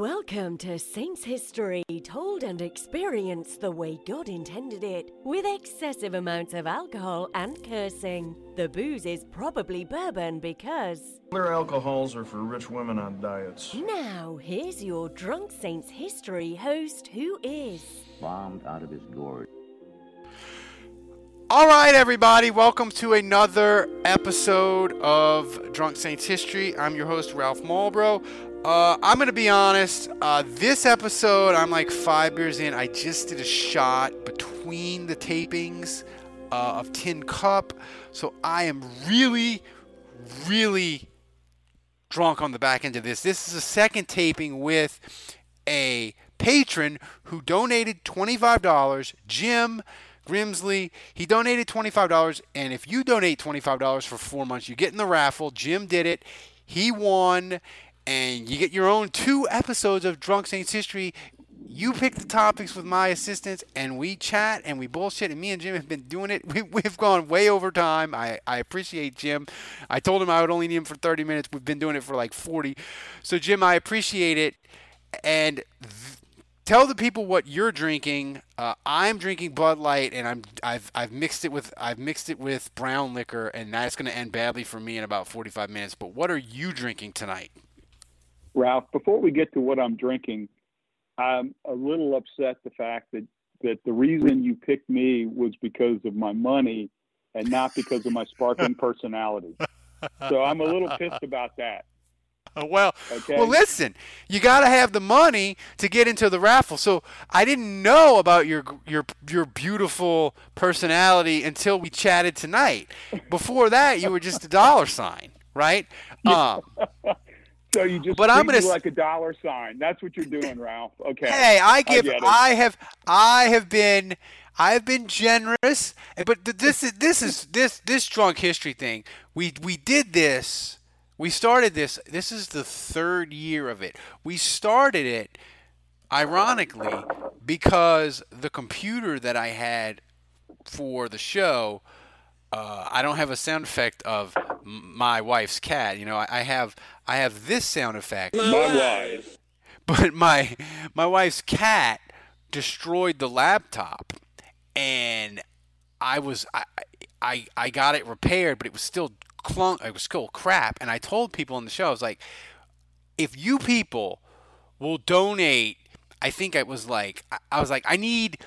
[0.00, 6.54] Welcome to Saints History, told and experienced the way God intended it, with excessive amounts
[6.54, 8.34] of alcohol and cursing.
[8.56, 11.20] The booze is probably bourbon because.
[11.32, 13.74] Other alcohols are for rich women on diets.
[13.74, 17.84] Now, here's your Drunk Saints History host who is.
[18.22, 19.48] bombed out of his gourd.
[21.52, 26.78] All right, everybody, welcome to another episode of Drunk Saints History.
[26.78, 28.24] I'm your host, Ralph Malbrough.
[28.62, 32.74] Uh, I'm to be honest, uh, this episode, I'm like five beers in.
[32.74, 36.04] I just did a shot between the tapings
[36.52, 37.72] uh, of Tin Cup.
[38.12, 39.62] So I am really,
[40.46, 41.08] really
[42.10, 43.22] drunk on the back end of this.
[43.22, 45.00] This is a second taping with
[45.66, 49.14] a patron who donated $25.
[49.26, 49.82] Jim
[50.26, 52.42] Grimsley, he donated $25.
[52.54, 55.50] And if you donate $25 for four months, you get in the raffle.
[55.50, 56.26] Jim did it.
[56.66, 57.60] He won.
[58.10, 61.14] And you get your own two episodes of Drunk Saints History.
[61.68, 65.30] You pick the topics with my assistants, and we chat and we bullshit.
[65.30, 66.42] And me and Jim have been doing it.
[66.52, 68.12] We, we've gone way over time.
[68.12, 69.46] I, I appreciate Jim.
[69.88, 71.50] I told him I would only need him for 30 minutes.
[71.52, 72.76] We've been doing it for like 40.
[73.22, 74.56] So, Jim, I appreciate it.
[75.22, 76.16] And th-
[76.64, 78.42] tell the people what you're drinking.
[78.58, 82.40] Uh, I'm drinking Bud Light, and I'm I've I've mixed it with I've mixed it
[82.40, 85.94] with brown liquor, and that's going to end badly for me in about 45 minutes.
[85.94, 87.52] But what are you drinking tonight?
[88.54, 90.48] Ralph, before we get to what I'm drinking,
[91.18, 93.26] I'm a little upset the fact that
[93.62, 96.88] that the reason you picked me was because of my money
[97.34, 99.54] and not because of my sparkling personality.
[100.28, 101.84] So I'm a little pissed about that.
[102.68, 103.36] Well, Okay.
[103.36, 103.94] well, listen,
[104.28, 106.76] you got to have the money to get into the raffle.
[106.76, 112.90] So I didn't know about your your your beautiful personality until we chatted tonight.
[113.30, 115.86] Before that, you were just a dollar sign, right?
[116.26, 116.62] Um,
[117.72, 119.78] So you just But I'm gonna like a dollar sign.
[119.78, 120.92] That's what you're doing, Ralph.
[121.00, 121.30] Okay.
[121.30, 122.06] Hey, I give.
[122.06, 122.22] it.
[122.22, 122.76] I, have.
[123.06, 124.16] I have been.
[124.58, 125.94] I've been generous,
[126.26, 129.04] but this is this is this this drunk history thing.
[129.34, 130.78] We we did this.
[131.16, 131.98] We started this.
[132.10, 133.96] This is the third year of it.
[134.24, 135.38] We started it,
[136.12, 137.04] ironically,
[137.44, 140.00] because the computer that I had
[140.64, 141.82] for the show
[142.52, 145.98] uh, I don't have a sound effect of m- my wife's cat.
[145.98, 146.74] You know, I, I have
[147.06, 149.38] I have this sound effect, my wife.
[149.86, 150.56] but my
[150.94, 152.00] my wife's cat
[152.50, 154.12] destroyed the laptop,
[154.76, 155.40] and
[156.00, 156.64] I was I
[157.22, 159.12] I, I got it repaired, but it was still
[159.42, 159.82] clunk.
[159.84, 162.20] It was still crap, and I told people on the show I was like,
[163.18, 164.20] if you people
[164.78, 165.76] will donate,
[166.22, 168.38] I think it was like I- I was like I need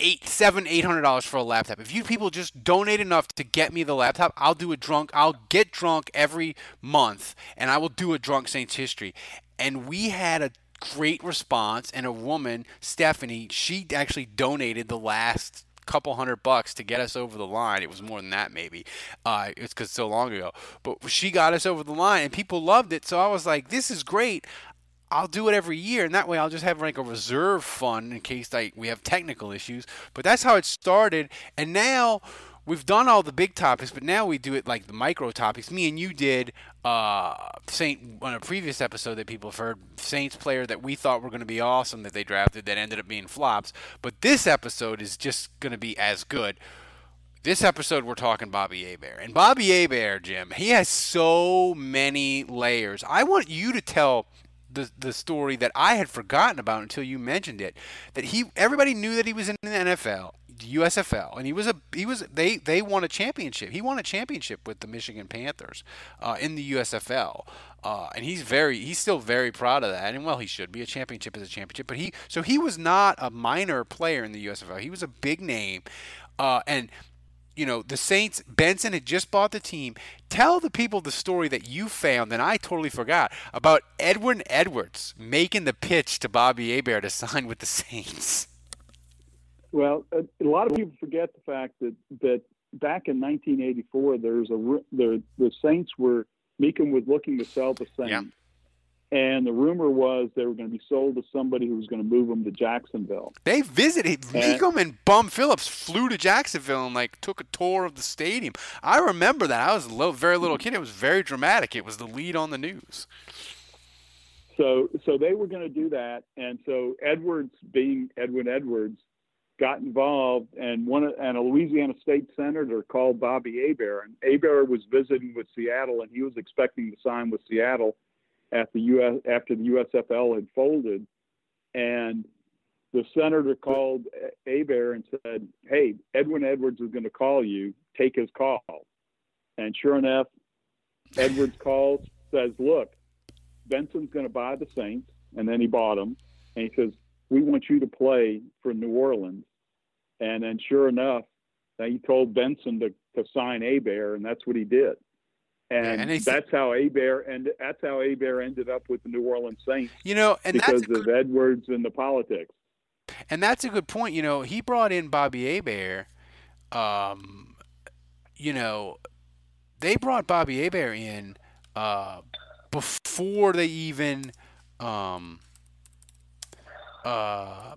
[0.00, 1.78] eight seven eight hundred dollars for a laptop.
[1.78, 5.10] If you people just donate enough to get me the laptop, I'll do a drunk.
[5.14, 9.14] I'll get drunk every month, and I will do a drunk Saints history.
[9.58, 10.50] And we had a
[10.80, 16.84] great response, and a woman, Stephanie, she actually donated the last couple hundred bucks to
[16.84, 17.82] get us over the line.
[17.82, 18.86] It was more than that, maybe.
[19.24, 20.52] Uh, it's because so long ago,
[20.82, 23.04] but she got us over the line, and people loved it.
[23.04, 24.46] So I was like, "This is great."
[25.10, 28.12] I'll do it every year, and that way I'll just have like a reserve fund
[28.12, 29.86] in case like we have technical issues.
[30.14, 32.20] But that's how it started, and now
[32.66, 35.70] we've done all the big topics, but now we do it like the micro topics.
[35.70, 36.52] Me and you did
[36.84, 37.34] uh,
[37.66, 41.30] Saint on a previous episode that people have heard Saints player that we thought were
[41.30, 43.72] going to be awesome that they drafted that ended up being flops.
[44.02, 46.58] But this episode is just going to be as good.
[47.42, 49.18] This episode, we're talking Bobby Hebert.
[49.22, 53.02] And Bobby Hebert, Jim, he has so many layers.
[53.08, 54.26] I want you to tell
[54.72, 57.76] the, the story that I had forgotten about until you mentioned it.
[58.14, 61.76] That he, everybody knew that he was in the NFL, USFL, and he was a
[61.94, 63.70] he was they they won a championship.
[63.70, 65.82] He won a championship with the Michigan Panthers
[66.20, 67.46] uh, in the USFL.
[67.82, 70.82] Uh, and he's very he's still very proud of that and well he should be
[70.82, 74.32] a championship is a championship but he so he was not a minor player in
[74.32, 75.82] the USFL he was a big name
[76.38, 76.90] uh, and
[77.60, 79.94] you know, the Saints, Benson had just bought the team.
[80.30, 85.14] Tell the people the story that you found, and I totally forgot, about Edwin Edwards
[85.18, 88.48] making the pitch to Bobby Hebert to sign with the Saints.
[89.72, 92.40] Well, a, a lot of people forget the fact that that
[92.72, 96.26] back in 1984, there's a the the Saints were
[96.62, 98.22] Mecom was looking to sell the Saints, Yeah.
[99.12, 102.02] And the rumor was they were going to be sold to somebody who was going
[102.02, 103.32] to move them to Jacksonville.
[103.44, 107.96] They visited Mecom and Bum Phillips flew to Jacksonville and like took a tour of
[107.96, 108.54] the stadium.
[108.82, 109.68] I remember that.
[109.68, 110.74] I was a little, very little kid.
[110.74, 111.74] It was very dramatic.
[111.74, 113.06] It was the lead on the news.
[114.56, 119.00] So, so they were going to do that, and so Edwards, being Edwin Edwards,
[119.58, 124.82] got involved, and one and a Louisiana state senator called Bobby Hebert, and Hebert was
[124.90, 127.96] visiting with Seattle, and he was expecting to sign with Seattle
[128.52, 131.06] at the US after the USFL had folded,
[131.74, 132.26] and
[132.92, 134.06] the senator called
[134.46, 137.74] Hebert and said, "Hey, Edwin Edwards is going to call you.
[137.96, 138.86] Take his call."
[139.58, 140.26] And sure enough,
[141.16, 142.00] Edwards calls,
[142.30, 142.92] says, "Look,
[143.66, 146.16] Benson's going to buy the Saints," and then he bought them,
[146.56, 146.92] and he says,
[147.28, 149.44] "We want you to play for New Orleans."
[150.18, 151.24] And then, sure enough,
[151.78, 154.96] he told Benson to, to sign Hebert, and that's what he did.
[155.70, 159.60] And, and that's how Hebert and that's how Hebert ended up with the New Orleans
[159.66, 159.92] Saints.
[160.02, 162.52] You know, and because of good, Edwards and the politics.
[163.28, 164.14] And that's a good point.
[164.14, 166.06] You know, he brought in Bobby Hebert.
[166.72, 167.54] Um,
[168.36, 168.96] you know,
[169.80, 171.36] they brought Bobby Hebert in
[171.76, 172.22] uh,
[172.70, 174.32] before they even
[174.80, 175.40] um,
[177.04, 177.74] uh,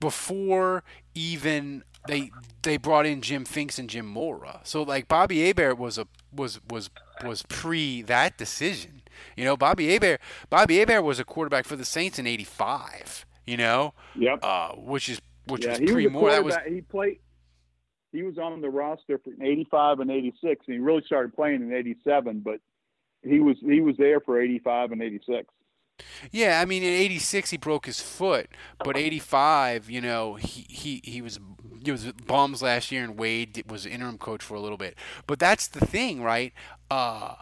[0.00, 0.82] before
[1.14, 2.30] even they
[2.62, 4.60] they brought in Jim Finks and Jim Mora.
[4.64, 6.90] So like Bobby Hebert was a was was
[7.24, 9.02] was pre that decision.
[9.36, 13.26] You know, Bobby Hebert Bobby Hebert was a quarterback for the Saints in '85.
[13.46, 14.40] You know, yep.
[14.42, 16.32] Uh, which is which yeah, was pre Mora.
[16.32, 17.18] That was he played.
[18.12, 21.72] He was on the roster for '85 and '86, and he really started playing in
[21.72, 22.40] '87.
[22.40, 22.60] But
[23.22, 25.46] he was he was there for '85 and '86.
[26.30, 28.48] Yeah, I mean, in '86 he broke his foot,
[28.84, 31.38] but '85, you know, he he he was
[31.84, 34.96] he was bums last year, and Wade was interim coach for a little bit.
[35.26, 36.52] But that's the thing, right?
[36.90, 37.34] Uh,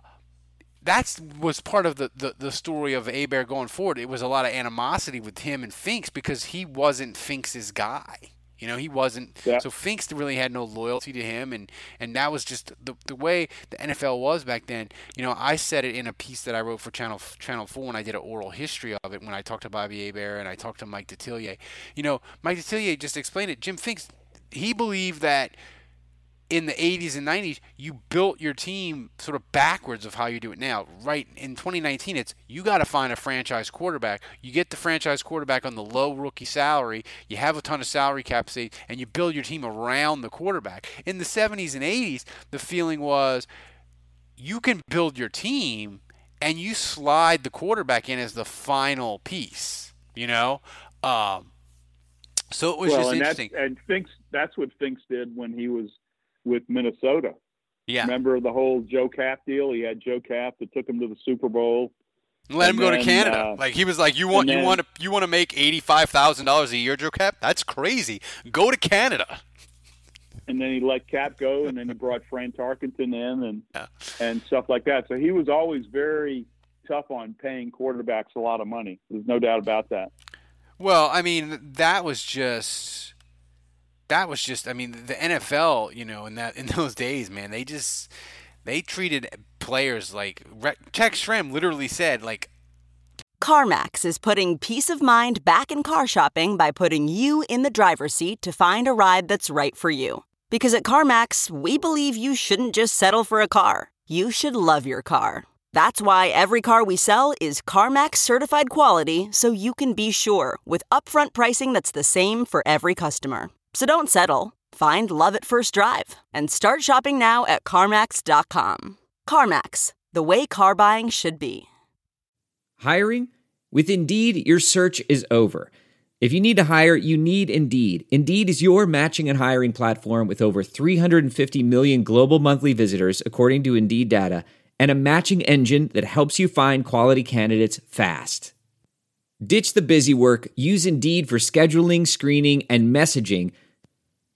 [0.83, 3.99] that's was part of the, the, the story of Hebert going forward.
[3.99, 8.19] It was a lot of animosity with him and Finks because he wasn't Finks's guy.
[8.59, 9.41] You know, he wasn't.
[9.45, 9.59] Yeah.
[9.59, 11.71] So Finks really had no loyalty to him, and
[12.01, 14.89] and that was just the the way the NFL was back then.
[15.17, 17.87] You know, I said it in a piece that I wrote for Channel Channel Four
[17.87, 19.23] when I did an oral history of it.
[19.23, 21.59] When I talked to Bobby Hebert and I talked to Mike Detillier.
[21.95, 23.61] You know, Mike Detillier just explained it.
[23.61, 24.09] Jim Finks,
[24.51, 25.53] he believed that
[26.49, 30.39] in the 80s and 90s, you built your team sort of backwards of how you
[30.39, 30.87] do it now.
[31.03, 34.23] Right in 2019, it's you got to find a franchise quarterback.
[34.43, 37.05] You get the franchise quarterback on the low rookie salary.
[37.29, 40.29] You have a ton of salary cap space, and you build your team around the
[40.29, 40.87] quarterback.
[41.05, 43.47] In the 70s and 80s, the feeling was
[44.37, 46.01] you can build your team
[46.41, 49.95] and you slide the quarterback in as the final piece.
[50.15, 50.61] You know.
[51.03, 51.53] Um,
[52.53, 53.51] so it was well, just and interesting.
[53.57, 55.91] And Finks, that's what Finks did when he was
[56.47, 57.35] with Minnesota.
[57.87, 58.03] Yeah.
[58.03, 59.73] Remember the whole Joe Kapp deal?
[59.73, 61.93] He had Joe Kapp that took him to the Super Bowl.
[62.49, 63.39] Let him And go to Canada.
[63.39, 65.57] uh, like he was like, you want and you want to you want to make
[65.59, 67.37] eighty five thousand dollars a year, Joe Kapp?
[67.41, 68.21] That's crazy.
[68.51, 69.41] Go to Canada.
[70.49, 73.87] And then he let Kapp go, and then he brought Fran Tarkenton in, and Yeah.
[74.21, 75.09] and stuff like that.
[75.09, 76.47] So he was always very
[76.87, 79.01] tough on paying quarterbacks a lot of money.
[79.11, 80.13] There's no doubt about that.
[80.79, 83.15] Well, I mean, that was just
[84.09, 84.69] that was just.
[84.69, 88.11] I mean, the NFL, you know, in that in those days, man, they just
[88.65, 90.45] they treated players like
[90.93, 92.51] Tex Schramm literally said like
[93.41, 97.71] CarMax is putting peace of mind back in car shopping by putting you in the
[97.71, 100.25] driver's seat to find a ride that's right for you.
[100.51, 104.87] Because at CarMax, we believe you shouldn't just settle for a car, you should love
[104.87, 105.45] your car.
[105.73, 110.59] That's why every car we sell is CarMax certified quality so you can be sure
[110.65, 113.51] with upfront pricing that's the same for every customer.
[113.77, 114.55] So don't settle.
[114.73, 118.97] Find love at first drive and start shopping now at CarMax.com.
[119.29, 121.67] CarMax, the way car buying should be.
[122.79, 123.29] Hiring?
[123.71, 125.71] With Indeed, your search is over.
[126.23, 128.07] If you need to hire, you need Indeed.
[128.11, 133.63] Indeed is your matching and hiring platform with over 350 million global monthly visitors, according
[133.65, 134.43] to Indeed data,
[134.81, 138.55] and a matching engine that helps you find quality candidates fast.
[139.47, 143.53] Ditch the busy work, use Indeed for scheduling, screening, and messaging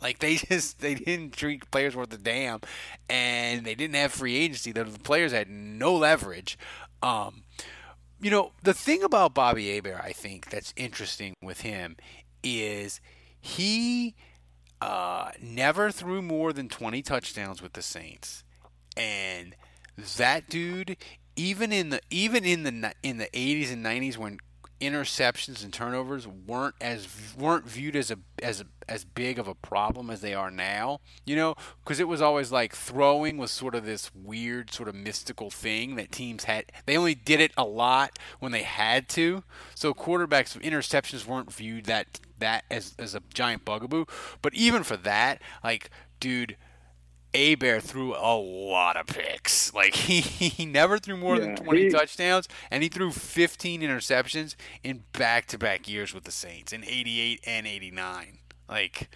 [0.00, 2.60] Like they just they didn't treat players worth a damn,
[3.08, 4.72] and they didn't have free agency.
[4.72, 6.58] The players had no leverage.
[7.02, 7.44] Um,
[8.20, 11.96] you know, the thing about Bobby Hebert, I think that's interesting with him
[12.42, 13.00] is
[13.40, 14.14] he
[14.80, 18.44] uh, never threw more than 20 touchdowns with the Saints,
[18.96, 19.56] and
[20.16, 20.96] that dude,
[21.36, 24.38] even in the even in the in the 80s and 90s when
[24.80, 27.08] interceptions and turnovers weren't as
[27.38, 31.00] weren't viewed as a as a, as big of a problem as they are now.
[31.24, 34.94] You know, because it was always like throwing was sort of this weird sort of
[34.94, 36.66] mystical thing that teams had.
[36.86, 39.44] They only did it a lot when they had to.
[39.74, 44.06] So quarterbacks interceptions weren't viewed that that as as a giant bugaboo.
[44.42, 46.56] But even for that, like dude
[47.34, 49.72] Hebert threw a lot of picks.
[49.80, 53.80] Like he, he never threw more yeah, than 20 he, touchdowns, and he threw 15
[53.80, 58.38] interceptions in back-to-back years with the Saints in 88 and 89.
[58.68, 59.08] Like,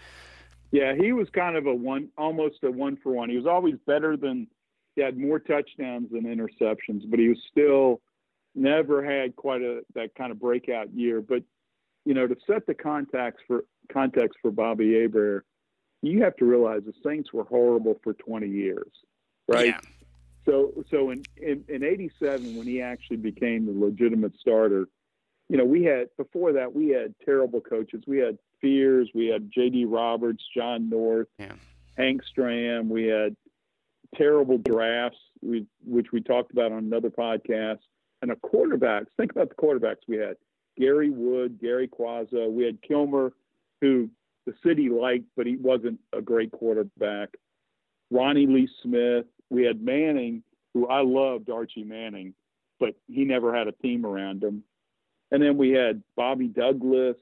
[0.70, 3.28] yeah, he was kind of a one, almost a one for one.
[3.28, 4.46] He was always better than
[4.94, 8.00] he had more touchdowns than interceptions, but he was still
[8.54, 11.20] never had quite a that kind of breakout year.
[11.20, 11.42] But
[12.04, 15.44] you know, to set the context for context for Bobby Hebert
[16.06, 18.90] you have to realize the Saints were horrible for 20 years,
[19.48, 19.66] right?
[19.66, 19.80] Yeah.
[20.44, 24.88] So, so in, in, in 87, when he actually became the legitimate starter,
[25.48, 28.04] you know, we had, before that, we had terrible coaches.
[28.06, 29.84] We had Fears, we had J.D.
[29.86, 31.52] Roberts, John North, yeah.
[31.96, 33.36] Hank Stram, we had
[34.14, 37.80] terrible drafts, we, which we talked about on another podcast.
[38.22, 40.36] And a quarterbacks, think about the quarterbacks we had.
[40.78, 43.32] Gary Wood, Gary Cuozzo, we had Kilmer,
[43.80, 44.08] who
[44.46, 47.30] the city liked, but he wasn't a great quarterback.
[48.10, 49.26] Ronnie Lee Smith.
[49.50, 52.34] We had Manning, who I loved Archie Manning,
[52.80, 54.64] but he never had a team around him.
[55.30, 57.16] And then we had Bobby Douglas,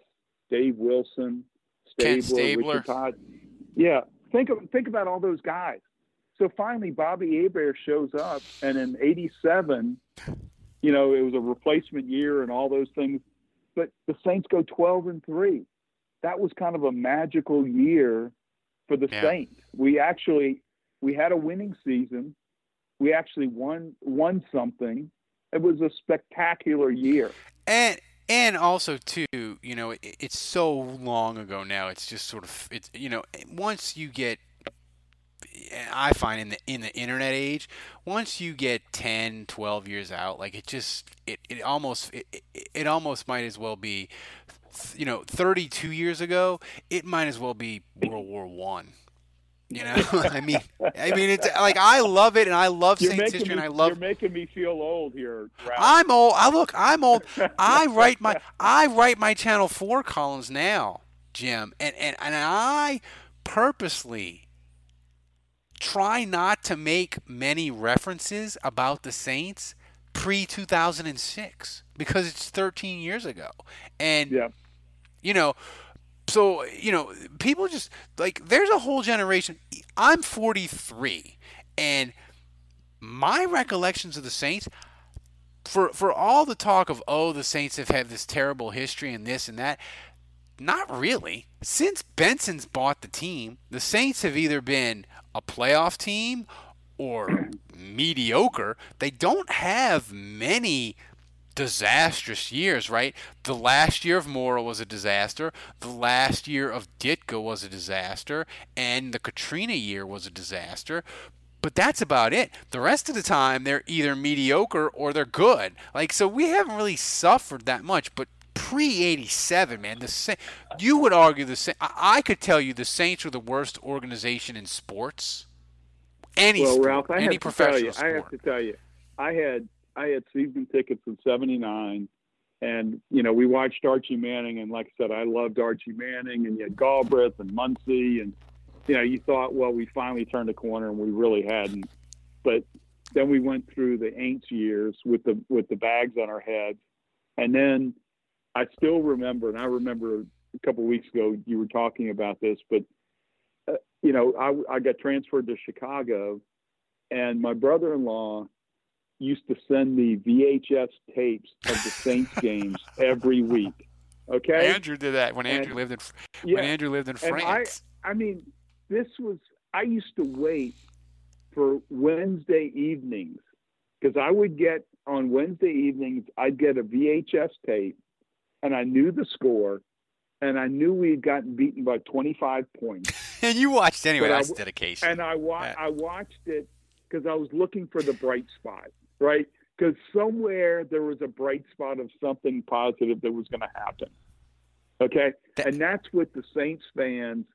[0.50, 1.44] Dave Wilson,
[1.86, 2.74] Stabler, Stabler.
[2.74, 3.14] Richard Todd.
[3.74, 4.00] Yeah,
[4.32, 5.80] think of think about all those guys.
[6.38, 9.96] So finally, Bobby Hebert shows up, and in '87,
[10.82, 13.20] you know, it was a replacement year and all those things.
[13.74, 15.64] But the Saints go 12 and three
[16.22, 18.30] that was kind of a magical year
[18.88, 19.22] for the yeah.
[19.22, 19.60] Saints.
[19.76, 20.62] We actually
[21.00, 22.34] we had a winning season.
[22.98, 25.10] We actually won won something.
[25.52, 27.30] It was a spectacular year.
[27.66, 27.98] And
[28.28, 31.88] and also too, you know, it, it's so long ago now.
[31.88, 34.38] It's just sort of it's you know, once you get
[35.92, 37.68] I find in the in the internet age,
[38.04, 42.68] once you get 10, 12 years out, like it just it, it almost it, it,
[42.74, 44.08] it almost might as well be
[44.96, 46.60] you know, 32 years ago,
[46.90, 48.92] it might as well be World War One.
[49.72, 50.60] You know, I mean,
[50.98, 53.60] I mean, it's like I love it, and I love you're Saints history, me, and
[53.62, 53.88] I love.
[53.88, 55.48] You're making me feel old here.
[55.66, 55.78] Ralph.
[55.78, 56.34] I'm old.
[56.36, 56.72] I look.
[56.74, 57.22] I'm old.
[57.58, 58.38] I write my.
[58.60, 61.00] I write my Channel Four columns now,
[61.32, 63.00] Jim, and and and I
[63.44, 64.48] purposely
[65.80, 69.74] try not to make many references about the Saints
[70.12, 73.48] pre 2006 because it's 13 years ago,
[73.98, 74.30] and.
[74.30, 74.48] Yeah
[75.22, 75.54] you know,
[76.28, 79.58] so you know, people just like there's a whole generation.
[79.96, 81.38] I'm 43,
[81.76, 82.12] and
[83.00, 84.68] my recollections of the Saints,
[85.64, 89.26] for for all the talk of oh the Saints have had this terrible history and
[89.26, 89.78] this and that,
[90.58, 91.46] not really.
[91.62, 96.46] Since Benson's bought the team, the Saints have either been a playoff team
[96.98, 98.76] or mediocre.
[98.98, 100.96] They don't have many
[101.54, 103.14] disastrous years, right?
[103.44, 105.52] The last year of Mora was a disaster.
[105.80, 108.46] The last year of Ditka was a disaster.
[108.76, 111.04] And the Katrina year was a disaster.
[111.60, 112.50] But that's about it.
[112.70, 115.74] The rest of the time, they're either mediocre or they're good.
[115.94, 118.12] Like, so we haven't really suffered that much.
[118.16, 120.34] But pre 87, man, the Sa-
[120.78, 121.76] you would argue the same.
[121.80, 125.46] I-, I could tell you the Saints are the worst organization in sports.
[126.36, 128.10] Any well, sport, Ralph, I any professional you, sport.
[128.10, 128.76] I have to tell you,
[129.18, 132.08] I had I had season tickets in '79,
[132.60, 136.46] and you know we watched Archie Manning, and like I said, I loved Archie Manning,
[136.46, 138.32] and you had Galbreath and Muncie, and
[138.86, 141.84] you know you thought, well, we finally turned a corner, and we really hadn't.
[142.42, 142.64] But
[143.12, 146.78] then we went through the Aints years with the with the bags on our heads,
[147.36, 147.94] and then
[148.54, 150.20] I still remember, and I remember
[150.54, 152.82] a couple of weeks ago you were talking about this, but
[153.68, 156.40] uh, you know I, I got transferred to Chicago,
[157.10, 158.46] and my brother-in-law
[159.22, 163.88] used to send me VHS tapes of the Saints games every week.
[164.30, 164.72] Okay.
[164.74, 167.82] Andrew did that when Andrew and, lived in yeah, when Andrew lived in France.
[168.04, 168.42] I, I mean,
[168.88, 169.38] this was
[169.72, 170.74] I used to wait
[171.54, 173.40] for Wednesday evenings
[174.00, 177.98] because I would get on Wednesday evenings I'd get a VHS tape
[178.62, 179.82] and I knew the score
[180.40, 183.12] and I knew we had gotten beaten by 25 points.
[183.42, 184.28] and you watched anyway.
[184.28, 185.08] But that's I, dedication.
[185.08, 185.74] And I wa- yeah.
[185.78, 186.68] I watched it
[187.08, 188.86] because I was looking for the bright spot
[189.22, 189.46] right?
[189.82, 194.08] because somewhere there was a bright spot of something positive that was going to happen.
[195.00, 197.46] Okay, That- and that's what the Saints fans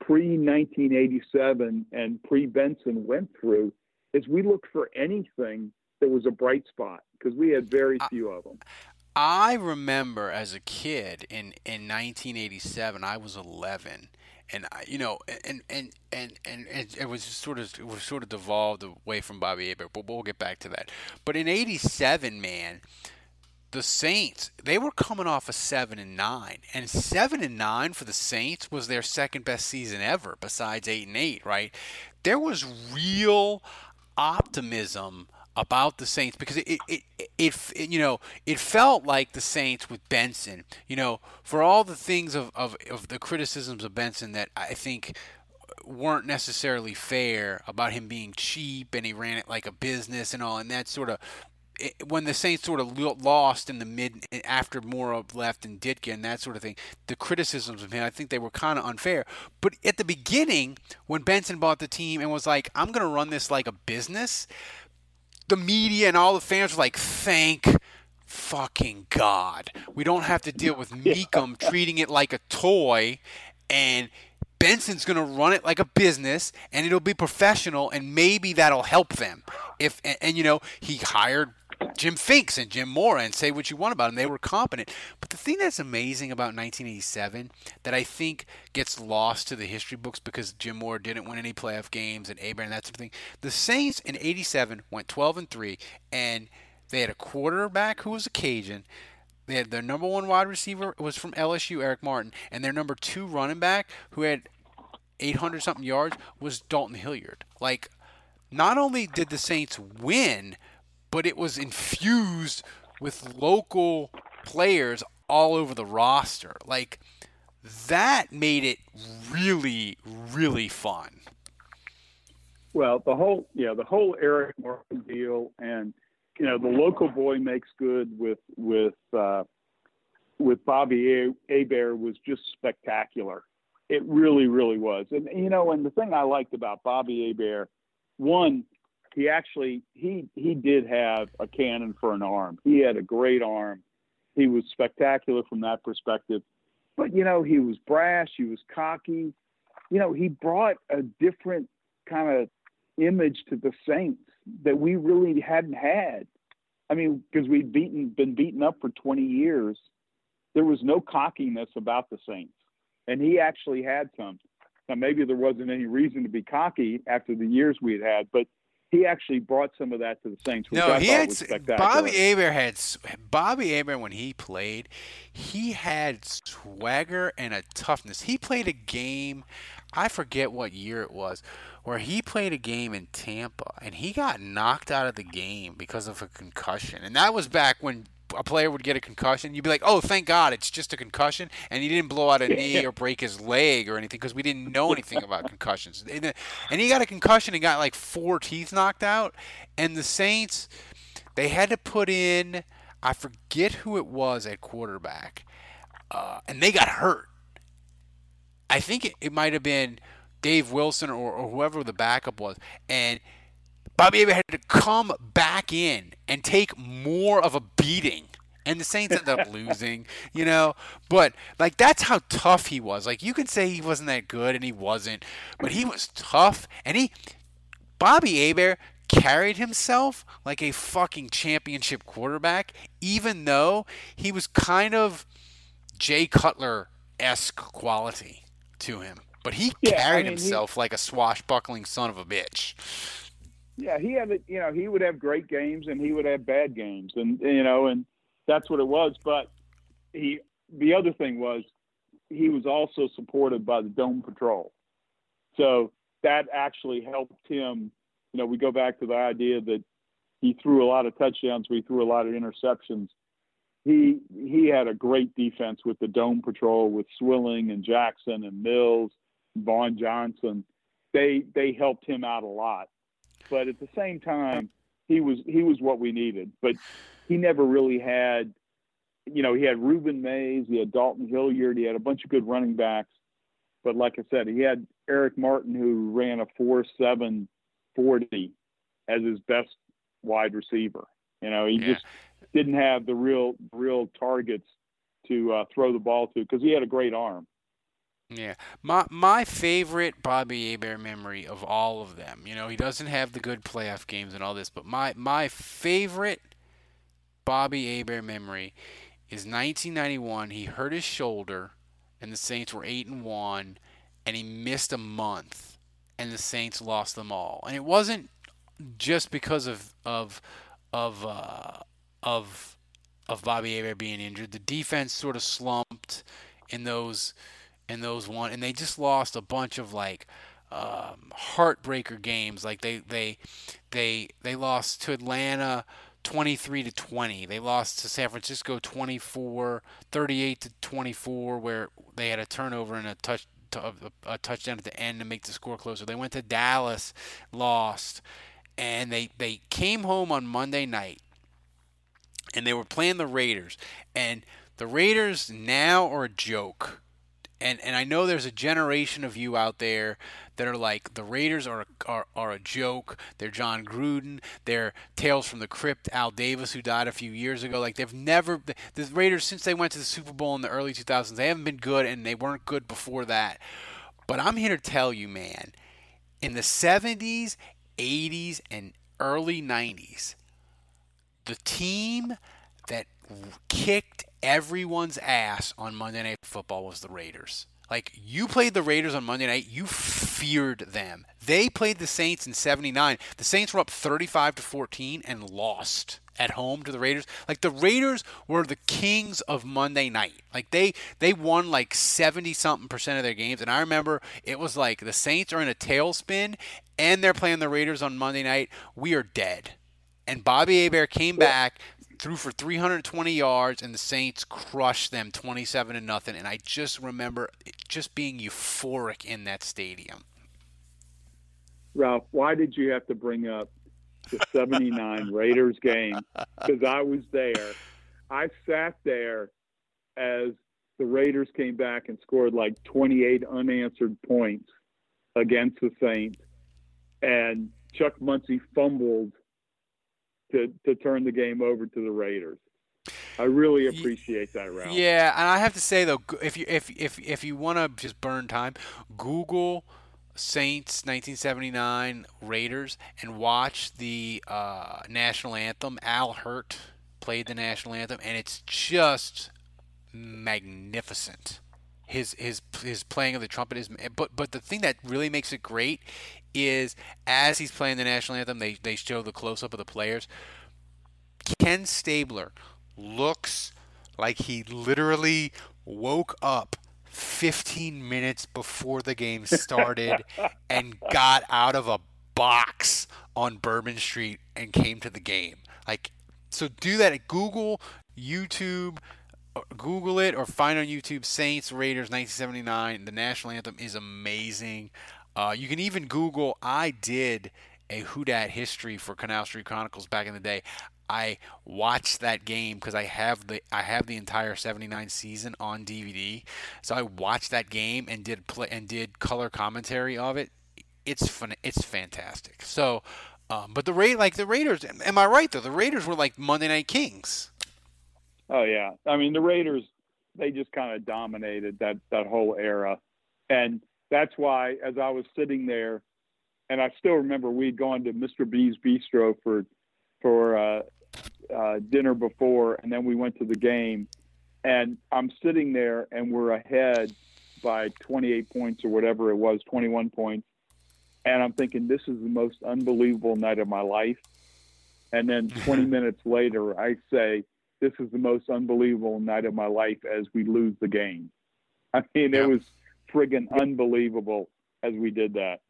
[0.00, 3.72] pre 1987 and pre Benson went through.
[4.12, 8.28] Is we looked for anything that was a bright spot because we had very few
[8.28, 8.58] of them.
[9.16, 14.08] I remember as a kid in, in 1987, I was 11,
[14.52, 18.22] and I, you know, and and and and it, was sort of it was sort
[18.22, 20.90] of devolved away from Bobby Hebert, but we'll get back to that.
[21.24, 22.80] But in '87, man,
[23.70, 28.04] the Saints they were coming off a seven and nine, and seven and nine for
[28.04, 31.44] the Saints was their second best season ever, besides eight and eight.
[31.44, 31.74] Right?
[32.22, 33.62] There was real
[34.16, 37.02] optimism about the Saints because it, it,
[37.38, 41.84] it, it, you know it felt like the Saints with Benson you know for all
[41.84, 45.16] the things of, of, of the criticisms of Benson that I think
[45.84, 50.42] weren't necessarily fair about him being cheap and he ran it like a business and
[50.42, 51.18] all and that sort of
[51.82, 56.12] it, when the Saints sort of lost in the mid after Mora left and Ditka
[56.12, 58.84] and that sort of thing, the criticisms of him, I think they were kind of
[58.84, 59.24] unfair.
[59.60, 63.12] But at the beginning, when Benson bought the team and was like, "I'm going to
[63.12, 64.46] run this like a business,"
[65.48, 67.66] the media and all the fans were like, "Thank."
[68.24, 69.70] Fucking God.
[69.94, 73.18] We don't have to deal with Mecom treating it like a toy
[73.68, 74.08] and
[74.58, 78.84] Benson's going to run it like a business and it'll be professional and maybe that'll
[78.84, 79.42] help them.
[79.78, 81.50] If and, and, you know, he hired
[81.96, 84.14] Jim Finks and Jim Mora and say what you want about them.
[84.14, 84.90] They were competent.
[85.20, 87.50] But the thing that's amazing about 1987
[87.82, 91.52] that I think gets lost to the history books because Jim Mora didn't win any
[91.52, 93.10] playoff games and Hebert and that sort of thing.
[93.40, 95.78] The Saints in 87 went 12 and 3
[96.12, 96.48] and
[96.90, 98.84] they had a quarterback who was a Cajun.
[99.46, 102.94] They had their number one wide receiver was from LSU, Eric Martin, and their number
[102.94, 104.48] two running back, who had
[105.18, 107.44] 800 something yards, was Dalton Hilliard.
[107.60, 107.90] Like,
[108.50, 110.56] not only did the Saints win,
[111.12, 112.64] but it was infused
[113.00, 114.10] with local
[114.44, 116.56] players all over the roster.
[116.66, 116.98] Like,
[117.86, 118.78] that made it
[119.30, 119.98] really,
[120.32, 121.20] really fun.
[122.72, 125.92] Well, the whole yeah, the whole Eric Martin deal, and
[126.38, 129.44] you know, the local boy makes good with with uh,
[130.38, 133.44] with Bobby Hebert was just spectacular.
[133.90, 135.04] It really, really was.
[135.10, 137.68] And you know, and the thing I liked about Bobby Hebert,
[138.16, 138.64] one,
[139.14, 142.58] he actually he he did have a cannon for an arm.
[142.64, 143.82] He had a great arm.
[144.34, 146.42] He was spectacular from that perspective.
[146.96, 148.28] But you know, he was brash.
[148.36, 149.32] He was cocky.
[149.90, 151.68] You know, he brought a different
[152.08, 152.48] kind of
[152.98, 154.20] image to the Saints
[154.64, 156.26] that we really hadn't had.
[156.90, 159.78] I mean, because we'd beaten been beaten up for 20 years,
[160.54, 162.54] there was no cockiness about the Saints,
[163.08, 164.38] and he actually had some.
[164.88, 168.26] Now maybe there wasn't any reason to be cocky after the years we had had,
[168.32, 168.46] but
[168.92, 170.70] he actually brought some of that to the Saints.
[170.70, 171.42] Which no, I he had was.
[171.66, 172.78] Bobby Hebert had
[173.30, 174.88] Bobby Hebert when he played,
[175.32, 178.22] he had swagger and a toughness.
[178.22, 179.44] He played a game,
[179.94, 181.42] I forget what year it was,
[181.84, 185.74] where he played a game in Tampa and he got knocked out of the game
[185.76, 188.04] because of a concussion, and that was back when
[188.36, 190.96] a player would get a concussion, you'd be like, "Oh, thank God, it's just a
[190.96, 194.34] concussion," and he didn't blow out a knee or break his leg or anything because
[194.34, 196.04] we didn't know anything about concussions.
[196.10, 196.32] And,
[196.70, 199.34] and he got a concussion and got like four teeth knocked out,
[199.76, 200.68] and the Saints,
[201.34, 202.64] they had to put in,
[203.02, 205.44] I forget who it was at quarterback,
[206.10, 207.28] uh, and they got hurt.
[208.68, 209.98] I think it, it might have been
[210.40, 212.56] Dave Wilson or, or whoever the backup was,
[212.88, 213.20] and
[213.96, 218.24] Bobby Abe had to come back in and take more of a beating.
[218.64, 220.74] And the Saints ended up losing, you know.
[221.08, 223.06] But like that's how tough he was.
[223.06, 225.24] Like you could say he wasn't that good and he wasn't,
[225.58, 227.10] but he was tough and he
[227.98, 228.78] Bobby Hebert
[229.08, 233.84] carried himself like a fucking championship quarterback, even though
[234.16, 235.26] he was kind of
[235.98, 236.88] Jay Cutler
[237.20, 238.44] esque quality
[238.80, 239.18] to him.
[239.44, 242.74] But he Yeah, I carried mean, he- himself like a swashbuckling son of a bitch.
[243.76, 244.30] Yeah, he had.
[244.46, 247.62] You know, he would have great games and he would have bad games, and you
[247.62, 248.04] know, and
[248.46, 249.14] that's what it was.
[249.24, 249.50] But
[250.12, 250.40] he,
[250.76, 251.62] the other thing was,
[252.28, 254.72] he was also supported by the Dome Patrol,
[255.56, 255.90] so
[256.22, 257.90] that actually helped him.
[258.32, 259.82] You know, we go back to the idea that
[260.40, 263.08] he threw a lot of touchdowns, we threw a lot of interceptions.
[263.84, 268.62] He he had a great defense with the Dome Patrol, with Swilling and Jackson and
[268.62, 269.12] Mills,
[269.56, 270.64] Vaughn Johnson.
[271.14, 272.88] They they helped him out a lot
[273.50, 274.70] but at the same time,
[275.08, 276.50] he was he was what we needed.
[276.60, 276.76] But
[277.28, 278.52] he never really had,
[279.26, 282.30] you know, he had Rueben Mayes, he had Dalton Hilliard, he had a bunch of
[282.30, 283.10] good running backs.
[283.84, 287.48] But like I said, he had Eric Martin who ran a four seven
[287.96, 288.52] forty
[289.08, 289.68] as his best
[290.22, 291.06] wide receiver.
[291.40, 291.94] You know, he Yeah.
[291.94, 292.06] just
[292.54, 294.68] didn't have the real real targets
[295.28, 297.46] to uh, throw the ball to because he had a great arm.
[298.34, 302.42] Yeah, my my favorite Bobby Hebert memory of all of them.
[302.46, 305.48] You know, he doesn't have the good playoff games and all this, but my my
[305.48, 306.40] favorite
[307.44, 308.74] Bobby Hebert memory
[309.28, 310.50] is 1991.
[310.50, 311.72] He hurt his shoulder,
[312.20, 313.78] and the Saints were eight and one,
[314.24, 315.78] and he missed a month,
[316.18, 317.64] and the Saints lost them all.
[317.66, 318.30] And it wasn't
[318.98, 320.40] just because of of
[320.92, 321.78] of uh,
[322.22, 322.76] of
[323.28, 324.52] of Bobby Hebert being injured.
[324.52, 326.22] The defense sort of slumped
[326.68, 327.34] in those
[327.88, 330.26] in those one, and they just lost a bunch of like
[330.70, 332.64] um, heartbreaker games.
[332.64, 333.38] Like they they
[333.90, 335.84] they they lost to Atlanta
[336.24, 337.46] 23 to 20.
[337.46, 343.06] They lost to San Francisco 24 38 to 24, where they had a turnover and
[343.06, 343.92] a touch a,
[344.26, 346.04] a touchdown at the end to make the score closer.
[346.04, 347.14] They went to Dallas,
[347.52, 348.22] lost,
[348.76, 351.20] and they they came home on Monday night
[352.54, 353.76] and they were playing the Raiders.
[354.14, 354.44] And
[354.76, 357.00] the Raiders now are a joke.
[357.62, 360.18] And and I know there's a generation of you out there
[360.56, 363.16] that are like the Raiders are are, are a joke.
[363.38, 364.40] They're Jon Gruden.
[364.64, 366.08] They're Tales from the Crypt.
[366.12, 367.78] Al Davis, who died a few years ago.
[367.80, 368.60] Like they've never
[368.94, 371.36] the Raiders since they went to the Super Bowl in the early 2000s.
[371.36, 373.58] They haven't been good, and they weren't good before that.
[374.26, 375.72] But I'm here to tell you, man,
[376.40, 377.56] in the 70s,
[377.98, 380.34] 80s, and early 90s,
[381.44, 382.36] the team
[382.88, 383.06] that
[383.68, 387.66] kicked everyone's ass on Monday Night Football was the Raiders.
[387.90, 391.26] Like you played the Raiders on Monday night, you feared them.
[391.44, 393.18] They played the Saints in 79.
[393.36, 397.26] The Saints were up 35 to 14 and lost at home to the Raiders.
[397.46, 400.42] Like the Raiders were the kings of Monday night.
[400.54, 404.58] Like they they won like 70 something percent of their games and I remember it
[404.58, 406.54] was like the Saints are in a tailspin
[406.98, 408.70] and they're playing the Raiders on Monday night.
[408.96, 409.72] We are dead.
[410.26, 411.78] And Bobby Hebert came back,
[412.22, 416.36] threw for 320 yards, and the Saints crushed them 27 to nothing.
[416.36, 420.22] And I just remember it just being euphoric in that stadium.
[421.96, 423.70] Ralph, why did you have to bring up
[424.30, 426.14] the 79 Raiders game?
[426.64, 427.72] Because I was there.
[428.30, 429.50] I sat there
[430.16, 430.52] as
[430.98, 434.70] the Raiders came back and scored like 28 unanswered points
[435.34, 436.38] against the Saints.
[437.20, 439.32] And Chuck Muncie fumbled
[440.52, 442.58] to, to turn the game over to the Raiders.
[443.38, 444.92] I really appreciate that, Ralph.
[444.92, 448.00] Yeah, and I have to say though, if you if if if you want to
[448.00, 448.74] just burn time,
[449.16, 449.84] Google
[450.34, 455.98] Saints 1979 Raiders and watch the uh, national anthem.
[456.02, 456.78] Al Hirt
[457.20, 459.50] played the national anthem, and it's just
[460.12, 461.60] magnificent.
[462.06, 465.52] His his his playing of the trumpet is, but but the thing that really makes
[465.52, 466.00] it great
[466.54, 469.84] is as he's playing the national anthem, they they show the close up of the
[469.84, 470.28] players.
[471.58, 472.52] Ken Stabler
[472.96, 473.72] looks
[474.18, 475.52] like he literally
[475.84, 480.22] woke up 15 minutes before the game started
[480.70, 481.98] and got out of a
[482.34, 485.56] box on Bourbon Street and came to the game.
[485.86, 486.12] Like,
[486.50, 487.80] so do that at Google,
[488.16, 488.98] YouTube,
[489.76, 493.04] Google it or find on YouTube Saints Raiders 1979.
[493.04, 494.90] The national anthem is amazing.
[495.34, 496.58] Uh, you can even Google.
[496.62, 497.50] I did
[497.90, 500.62] a Who Dat history for Canal Street Chronicles back in the day.
[501.08, 505.84] I watched that game because I have the I have the entire '79 season on
[505.84, 506.42] DVD.
[506.80, 510.50] So I watched that game and did play and did color commentary of it.
[511.04, 511.54] It's fun.
[511.62, 512.62] It's fantastic.
[512.62, 513.02] So,
[513.50, 514.84] um, but the Ra- like the Raiders.
[515.04, 515.60] Am I right though?
[515.60, 517.50] The Raiders were like Monday Night Kings.
[518.48, 519.84] Oh yeah, I mean the Raiders,
[520.36, 522.98] they just kind of dominated that that whole era,
[523.50, 523.80] and
[524.12, 526.02] that's why as I was sitting there,
[526.68, 528.48] and I still remember we'd gone to Mr.
[528.48, 529.64] B's Bistro for
[530.20, 530.82] for uh,
[531.52, 534.06] uh, dinner before, and then we went to the game,
[534.62, 537.12] and I'm sitting there, and we're ahead
[537.64, 540.46] by 28 points or whatever it was, 21 points,
[541.24, 544.18] and I'm thinking this is the most unbelievable night of my life,
[545.12, 547.44] and then 20 minutes later, I say
[547.80, 551.30] this is the most unbelievable night of my life as we lose the game.
[551.94, 552.42] I mean, Yeah.
[552.44, 552.62] it was
[553.12, 554.48] friggin' unbelievable
[554.82, 555.60] as we did that.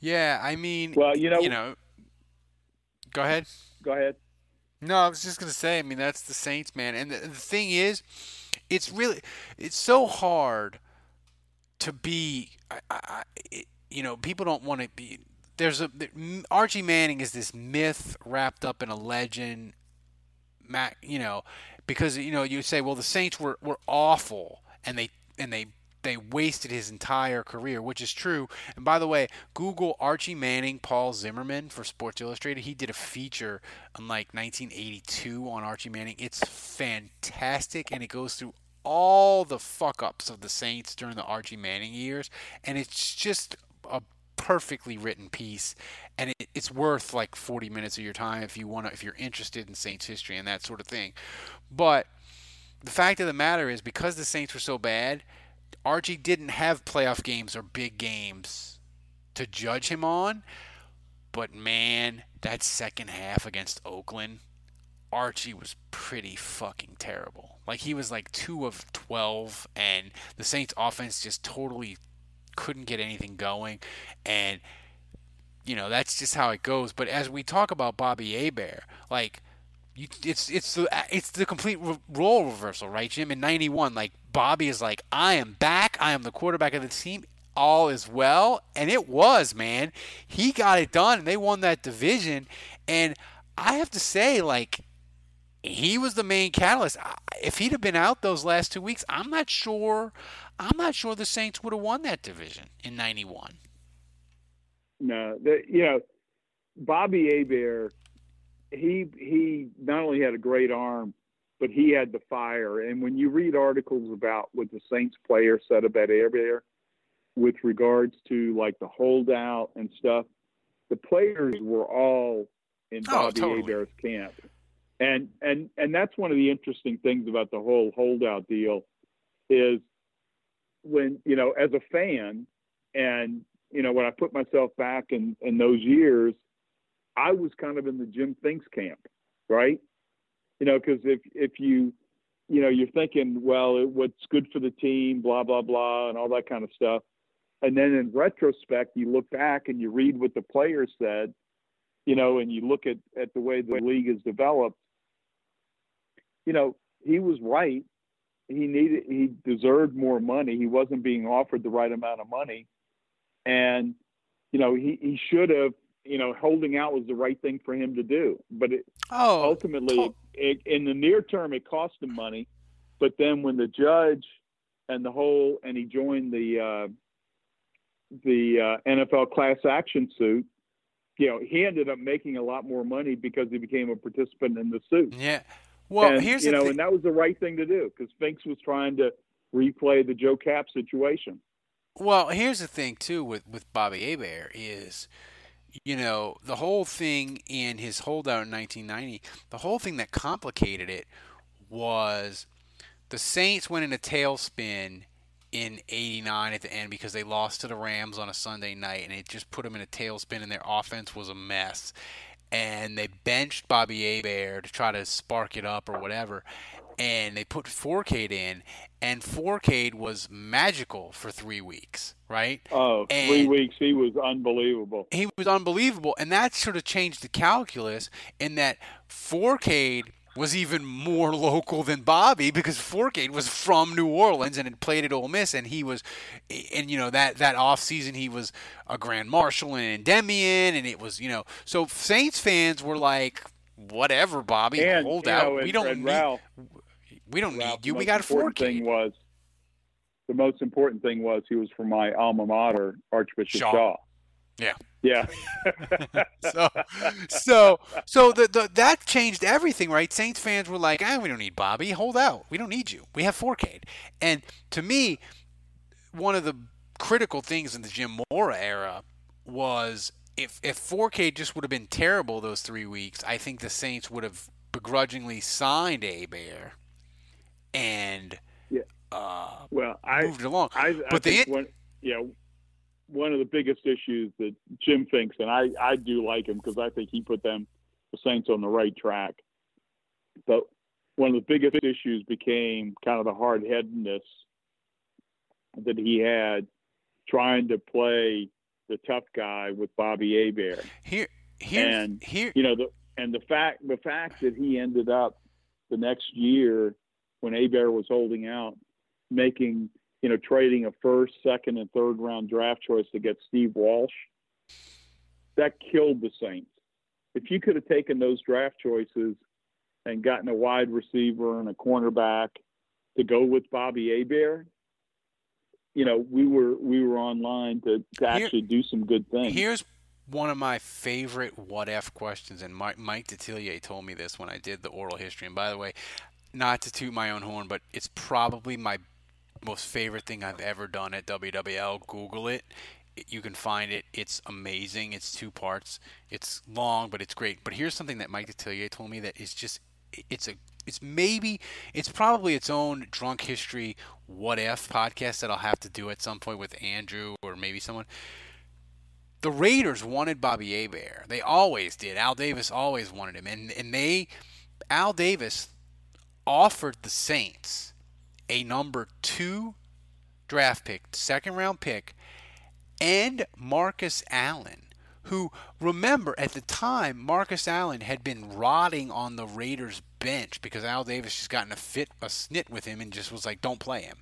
[0.00, 1.74] Yeah, I mean, Well, you know, you know.
[3.12, 3.46] Go ahead.
[3.82, 4.16] go ahead.
[4.80, 5.78] No, I was just gonna say.
[5.78, 6.94] I mean, that's the Saints, man.
[6.94, 8.02] And the, the thing is,
[8.68, 9.20] it's really,
[9.56, 10.80] it's so hard
[11.80, 12.50] to be.
[12.70, 15.20] I, I, it, you know, people don't want to be.
[15.56, 16.08] There's a there,
[16.50, 19.74] Archie Manning is this myth wrapped up in a legend.
[20.66, 21.44] Mac, you know,
[21.86, 25.66] because you know you say, well, the Saints were were awful, and they and they
[26.02, 28.48] they wasted his entire career, which is true.
[28.76, 32.62] And by the way, Google Archie Manning, Paul Zimmerman for Sports Illustrated.
[32.62, 33.60] He did a feature
[33.98, 36.16] in like 1982 on Archie Manning.
[36.18, 41.24] It's fantastic, and it goes through all the fuck ups of the Saints during the
[41.24, 42.30] Archie Manning years,
[42.64, 43.56] and it's just
[43.90, 44.02] a
[44.36, 45.74] perfectly written piece,
[46.18, 49.04] and it, it's worth like 40 minutes of your time if you want to, if
[49.04, 51.12] you're interested in Saints history and that sort of thing.
[51.70, 52.06] But
[52.82, 55.22] the fact of the matter is, because the Saints were so bad,
[55.84, 58.78] Archie didn't have playoff games or big games
[59.34, 60.42] to judge him on.
[61.32, 64.40] But man, that second half against Oakland,
[65.12, 67.58] Archie was pretty fucking terrible.
[67.66, 71.96] Like he was like 2 of 12 and the Saints offense just totally
[72.56, 73.78] couldn't get anything going
[74.26, 74.60] and
[75.64, 76.92] you know, that's just how it goes.
[76.92, 79.42] But as we talk about Bobby Hebert, like
[79.94, 81.78] you, it's it's the it's the complete
[82.08, 83.30] role reversal, right, Jim?
[83.30, 85.96] In '91, like Bobby is like, I am back.
[86.00, 87.24] I am the quarterback of the team.
[87.54, 89.92] All is well, and it was, man.
[90.26, 92.46] He got it done, and they won that division.
[92.88, 93.14] And
[93.58, 94.80] I have to say, like,
[95.62, 96.96] he was the main catalyst.
[97.42, 100.14] If he'd have been out those last two weeks, I'm not sure.
[100.58, 103.58] I'm not sure the Saints would have won that division in '91.
[105.00, 106.00] No, the, you know,
[106.76, 107.92] Bobby Hebert
[108.72, 111.14] he he not only had a great arm,
[111.60, 112.80] but he had the fire.
[112.80, 116.64] And when you read articles about what the Saints player said about Hebert
[117.36, 120.26] with regards to like the holdout and stuff,
[120.90, 122.48] the players were all
[122.90, 123.60] in Oh, Bobby totally.
[123.62, 124.32] Hebert's camp.
[125.00, 128.82] And and and that's one of the interesting things about the whole holdout deal
[129.50, 129.80] is
[130.82, 132.46] when, you know, as a fan
[132.94, 136.34] and you know, when I put myself back in in those years,
[137.16, 139.00] I was kind of in the Jim Finks camp,
[139.48, 139.78] right?
[140.60, 141.92] You know, because if if you
[142.48, 146.28] you know you're thinking, well, what's good for the team, blah blah blah, and all
[146.30, 147.02] that kind of stuff,
[147.62, 151.32] and then in retrospect, you look back and you read what the players said,
[152.06, 154.78] you know, and you look at at the way the league is developed.
[156.46, 157.84] You know, he was right.
[158.48, 160.56] He needed, he deserved more money.
[160.56, 162.66] He wasn't being offered the right amount of money,
[163.46, 163.94] and
[164.52, 165.72] you know, he he should have
[166.04, 168.42] you know, holding out was the right thing for him to do.
[168.50, 172.48] But it, Oh, ultimately, it, in the near term, it cost him money.
[172.98, 174.24] But then when the judge
[174.88, 176.88] and the whole, and he joined the uh,
[178.24, 180.46] the uh, NFL class action suit,
[181.18, 184.58] you know, he ended up making a lot more money because he became a participant
[184.58, 185.14] in the suit.
[185.16, 185.40] yeah.
[185.88, 186.70] Well, and, here's you know, thing.
[186.70, 189.12] and that was the right thing to do because Finks was trying to
[189.54, 191.38] replay the Joe Kapp situation.
[191.96, 195.08] Well, here's the thing too with with Bobby Hebert is,
[195.84, 200.90] you know, the whole thing in his holdout in 1990, the whole thing that complicated
[200.90, 201.06] it
[201.70, 202.46] was
[203.08, 205.02] the Saints went in a tailspin
[205.52, 209.02] in 89 at the end because they lost to the Rams on a Sunday night
[209.04, 211.92] and it just put them in a tailspin and their offense was a mess.
[212.50, 216.44] And they benched Bobby Hebert to try to spark it up or whatever.
[216.98, 218.62] And they put Fourcade in,
[219.00, 222.60] and Fourcade was magical for three weeks, right?
[222.70, 225.08] Oh, three And- weeks, he was unbelievable.
[225.10, 228.78] he was unbelievable, and that sort of changed the calculus in that
[229.08, 234.80] Fourcade was even more local than Bobby because Fourcade was from New Orleans and had
[234.80, 236.02] played at Ole Miss, and he was,
[236.74, 238.52] and you know that that off season he was
[238.86, 243.42] a Grand Marshal and Endymion, and it was you know so Saints fans were like,
[243.76, 246.40] whatever, Bobby, And, hold out, know, we don't need, Ralph,
[247.32, 249.12] we don't Ralph, need you, the we most got important thing was
[250.28, 253.72] the most important thing was he was from my alma mater, Archbishop Shaw.
[253.72, 253.96] Shaw.
[254.58, 254.74] Yeah.
[255.02, 255.26] Yeah.
[256.52, 256.68] so,
[257.28, 260.12] so, so the, the that changed everything, right?
[260.12, 261.90] Saints fans were like, "Ah, we don't need Bobby.
[261.90, 262.46] Hold out.
[262.50, 263.04] We don't need you.
[263.14, 263.82] We have Fourcade."
[264.20, 265.18] And to me,
[266.12, 266.54] one of the
[266.98, 269.02] critical things in the Jim Mora era
[269.44, 273.70] was if if Fourcade just would have been terrible those three weeks, I think the
[273.70, 276.72] Saints would have begrudgingly signed Hebert
[277.74, 278.38] and
[278.70, 278.82] Yeah.
[279.10, 280.70] uh, Well, I moved along.
[280.74, 281.66] I, I But the one,
[282.00, 282.30] you know,
[283.08, 286.78] one of the biggest issues that Jim Finks, and I, I do like him because
[286.78, 287.66] I think he put them,
[288.10, 289.34] the Saints, on the right track.
[290.46, 290.64] But
[291.16, 294.22] one of the biggest issues became kind of the hard headedness
[295.84, 296.66] that he had
[297.28, 298.48] trying to play
[298.88, 300.84] the tough guy with Bobby Hebert.
[301.02, 301.28] here,
[301.60, 302.52] here, and here.
[302.54, 305.40] you know the and the fact the fact that he ended up
[305.90, 306.94] the next year
[307.42, 308.76] when Hebert was holding out
[309.30, 309.90] making
[310.22, 314.10] you know trading a first second and third round draft choice to get Steve Walsh
[315.56, 316.70] that killed the Saints
[317.34, 319.36] if you could have taken those draft choices
[320.06, 322.48] and gotten a wide receiver and a cornerback
[323.16, 324.66] to go with Bobby Hebert
[325.94, 329.54] you know, we were we were online to, to actually Here, do some good things.
[329.54, 329.84] Here's
[330.30, 334.48] one of my favorite what if questions, and Mike, Mike Detillier told me this when
[334.48, 335.46] I did the oral history.
[335.46, 335.92] And by the way,
[336.52, 338.98] not to toot my own horn, but it's probably my
[339.64, 342.06] most favorite thing I've ever done at WWL.
[342.06, 342.64] Google it.
[343.28, 344.04] You can find it.
[344.12, 345.12] It's amazing.
[345.12, 346.00] It's two parts.
[346.30, 347.62] It's long, but it's great.
[347.62, 349.80] But here's something that Mike Detillier told me that is just
[350.28, 350.54] it's a
[350.86, 351.60] it's maybe
[351.94, 356.20] it's probably its own drunk history what if podcast that I'll have to do at
[356.20, 358.06] some point with Andrew or maybe someone.
[359.42, 361.24] The Raiders wanted Bobby Hebert.
[361.28, 362.16] They always did.
[362.16, 364.28] Al Davis always wanted him, and and they
[364.90, 365.68] Al Davis
[366.46, 367.92] offered the Saints
[368.48, 369.74] a number two
[370.48, 372.14] draft pick, second round pick,
[373.00, 374.82] and Marcus Allen
[375.24, 375.50] who
[375.80, 381.04] remember at the time Marcus Allen had been rotting on the Raiders bench because Al
[381.04, 384.02] Davis just gotten a fit a snit with him and just was like don't play
[384.02, 384.18] him.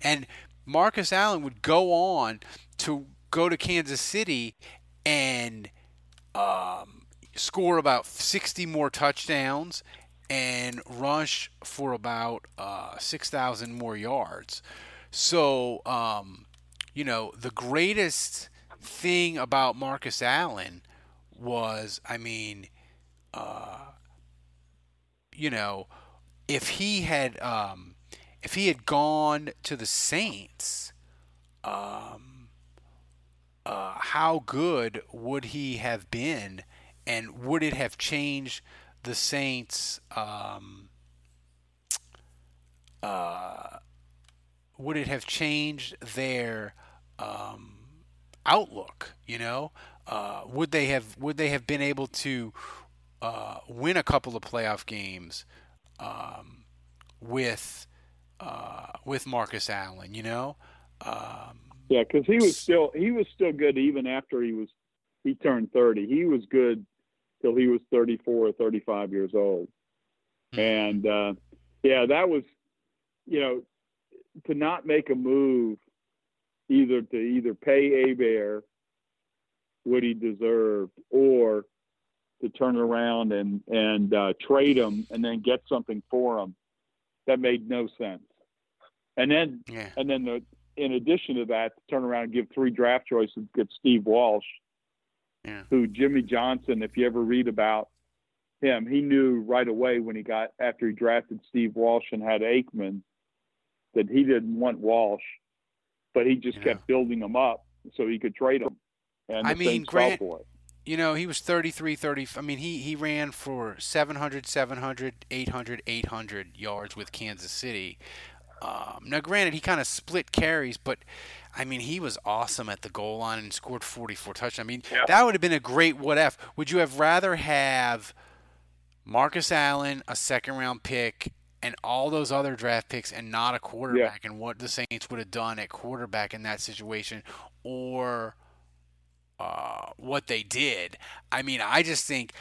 [0.00, 0.26] And
[0.64, 2.40] Marcus Allen would go on
[2.78, 4.54] to go to Kansas City
[5.04, 5.68] and
[6.34, 9.82] um, score about 60 more touchdowns
[10.28, 14.62] and rush for about uh, 6,000 more yards.
[15.10, 16.46] So, um,
[16.94, 18.48] you know, the greatest
[18.80, 20.82] thing about Marcus Allen
[21.38, 22.68] was, I mean,
[23.32, 23.78] uh,
[25.34, 25.86] you know,
[26.48, 27.96] if he had um,
[28.42, 30.92] if he had gone to the Saints,
[31.64, 32.48] um,
[33.66, 36.62] uh, how good would he have been,
[37.06, 38.62] and would it have changed
[39.06, 40.00] the Saints?
[40.14, 40.90] Um,
[43.02, 43.78] uh,
[44.76, 46.74] would it have changed their
[47.18, 47.76] um,
[48.46, 49.12] outlook.
[49.26, 49.72] You know,
[50.06, 52.52] uh, would they have would they have been able to
[53.20, 55.44] uh, win a couple of playoff games
[55.98, 56.64] um,
[57.20, 57.86] with
[58.40, 60.14] uh, with Marcus Allen?
[60.14, 60.56] You know.
[61.02, 64.68] Um, yeah, because he was still he was still good even after he was
[65.24, 66.06] he turned thirty.
[66.06, 66.86] He was good
[67.46, 69.68] till he was thirty four or thirty five years old,
[70.54, 70.60] mm-hmm.
[70.60, 71.32] and uh,
[71.82, 72.42] yeah, that was
[73.26, 73.62] you know
[74.46, 75.78] to not make a move
[76.68, 78.64] either to either pay Hebert
[79.84, 81.64] what he deserved or
[82.42, 86.54] to turn around and and uh, trade him and then get something for him
[87.28, 88.22] that made no sense.
[89.16, 89.90] And then yeah.
[89.96, 90.42] and then the,
[90.76, 94.44] in addition to that, turn around and give three draft choices, get Steve Walsh,
[95.46, 95.62] yeah.
[95.70, 96.82] who Jimmy Johnson.
[96.82, 97.88] If you ever read about
[98.60, 102.42] him, he knew right away when he got after he drafted Steve Walsh and had
[102.42, 103.02] Aikman
[103.94, 105.22] that he didn't want Walsh
[106.16, 108.76] but he just kept building him up so he could trade him.
[109.28, 110.22] And I mean, Grant,
[110.86, 112.28] you know, he was 33, 30.
[112.38, 117.98] I mean, he, he ran for 700, 700, 800, 800 yards with Kansas City.
[118.62, 121.00] Um, now, granted, he kind of split carries, but
[121.56, 124.64] I mean, he was awesome at the goal line and scored 44 touchdowns.
[124.64, 125.04] I mean, yeah.
[125.06, 126.36] that would have been a great what if.
[126.56, 128.14] Would you have rather have
[129.04, 133.58] Marcus Allen, a second round pick, and all those other draft picks and not a
[133.58, 134.30] quarterback yeah.
[134.30, 137.22] and what the Saints would have done at quarterback in that situation
[137.62, 138.36] or
[139.40, 140.98] uh, what they did.
[141.32, 142.32] I mean, I just think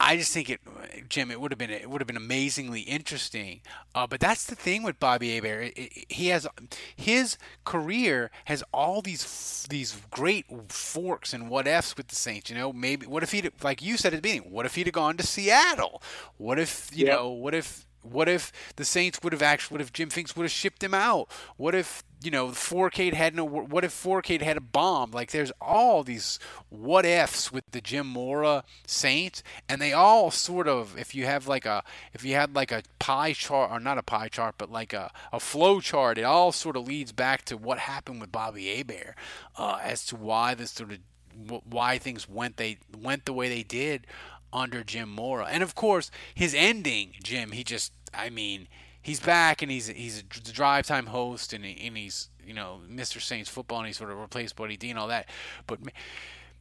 [0.00, 0.60] I just think it,
[1.08, 1.30] Jim.
[1.30, 3.60] It would have been it would have been amazingly interesting.
[3.94, 5.78] Uh, but that's the thing with Bobby Hebert.
[6.08, 6.46] he has
[6.96, 12.50] his career has all these these great forks and what ifs with the Saints.
[12.50, 14.50] You know, maybe what if he like you said at the beginning?
[14.50, 16.02] What if he'd have gone to Seattle?
[16.36, 17.16] What if you yep.
[17.16, 17.30] know?
[17.30, 20.52] What if what if the Saints would have actually, what if Jim Finks would have
[20.52, 21.28] shipped him out?
[21.56, 25.10] What if, you know, Fourcade had no, what if Fourcade had a bomb?
[25.10, 30.68] Like there's all these what ifs with the Jim Mora Saints, and they all sort
[30.68, 31.82] of, if you have like a,
[32.12, 35.10] if you had like a pie chart, or not a pie chart, but like a,
[35.32, 39.14] a flow chart, it all sort of leads back to what happened with Bobby Hebert
[39.56, 40.98] uh, as to why this sort of,
[41.64, 44.08] why things went they went the way they did
[44.52, 45.46] under Jim Mora.
[45.50, 48.68] And of course, his ending, Jim, he just I mean,
[49.02, 52.80] he's back and he's he's a drive time host and, he, and he's, you know,
[52.88, 53.20] Mr.
[53.20, 55.28] Saints football and he sort of replaced Buddy D and all that.
[55.66, 55.80] But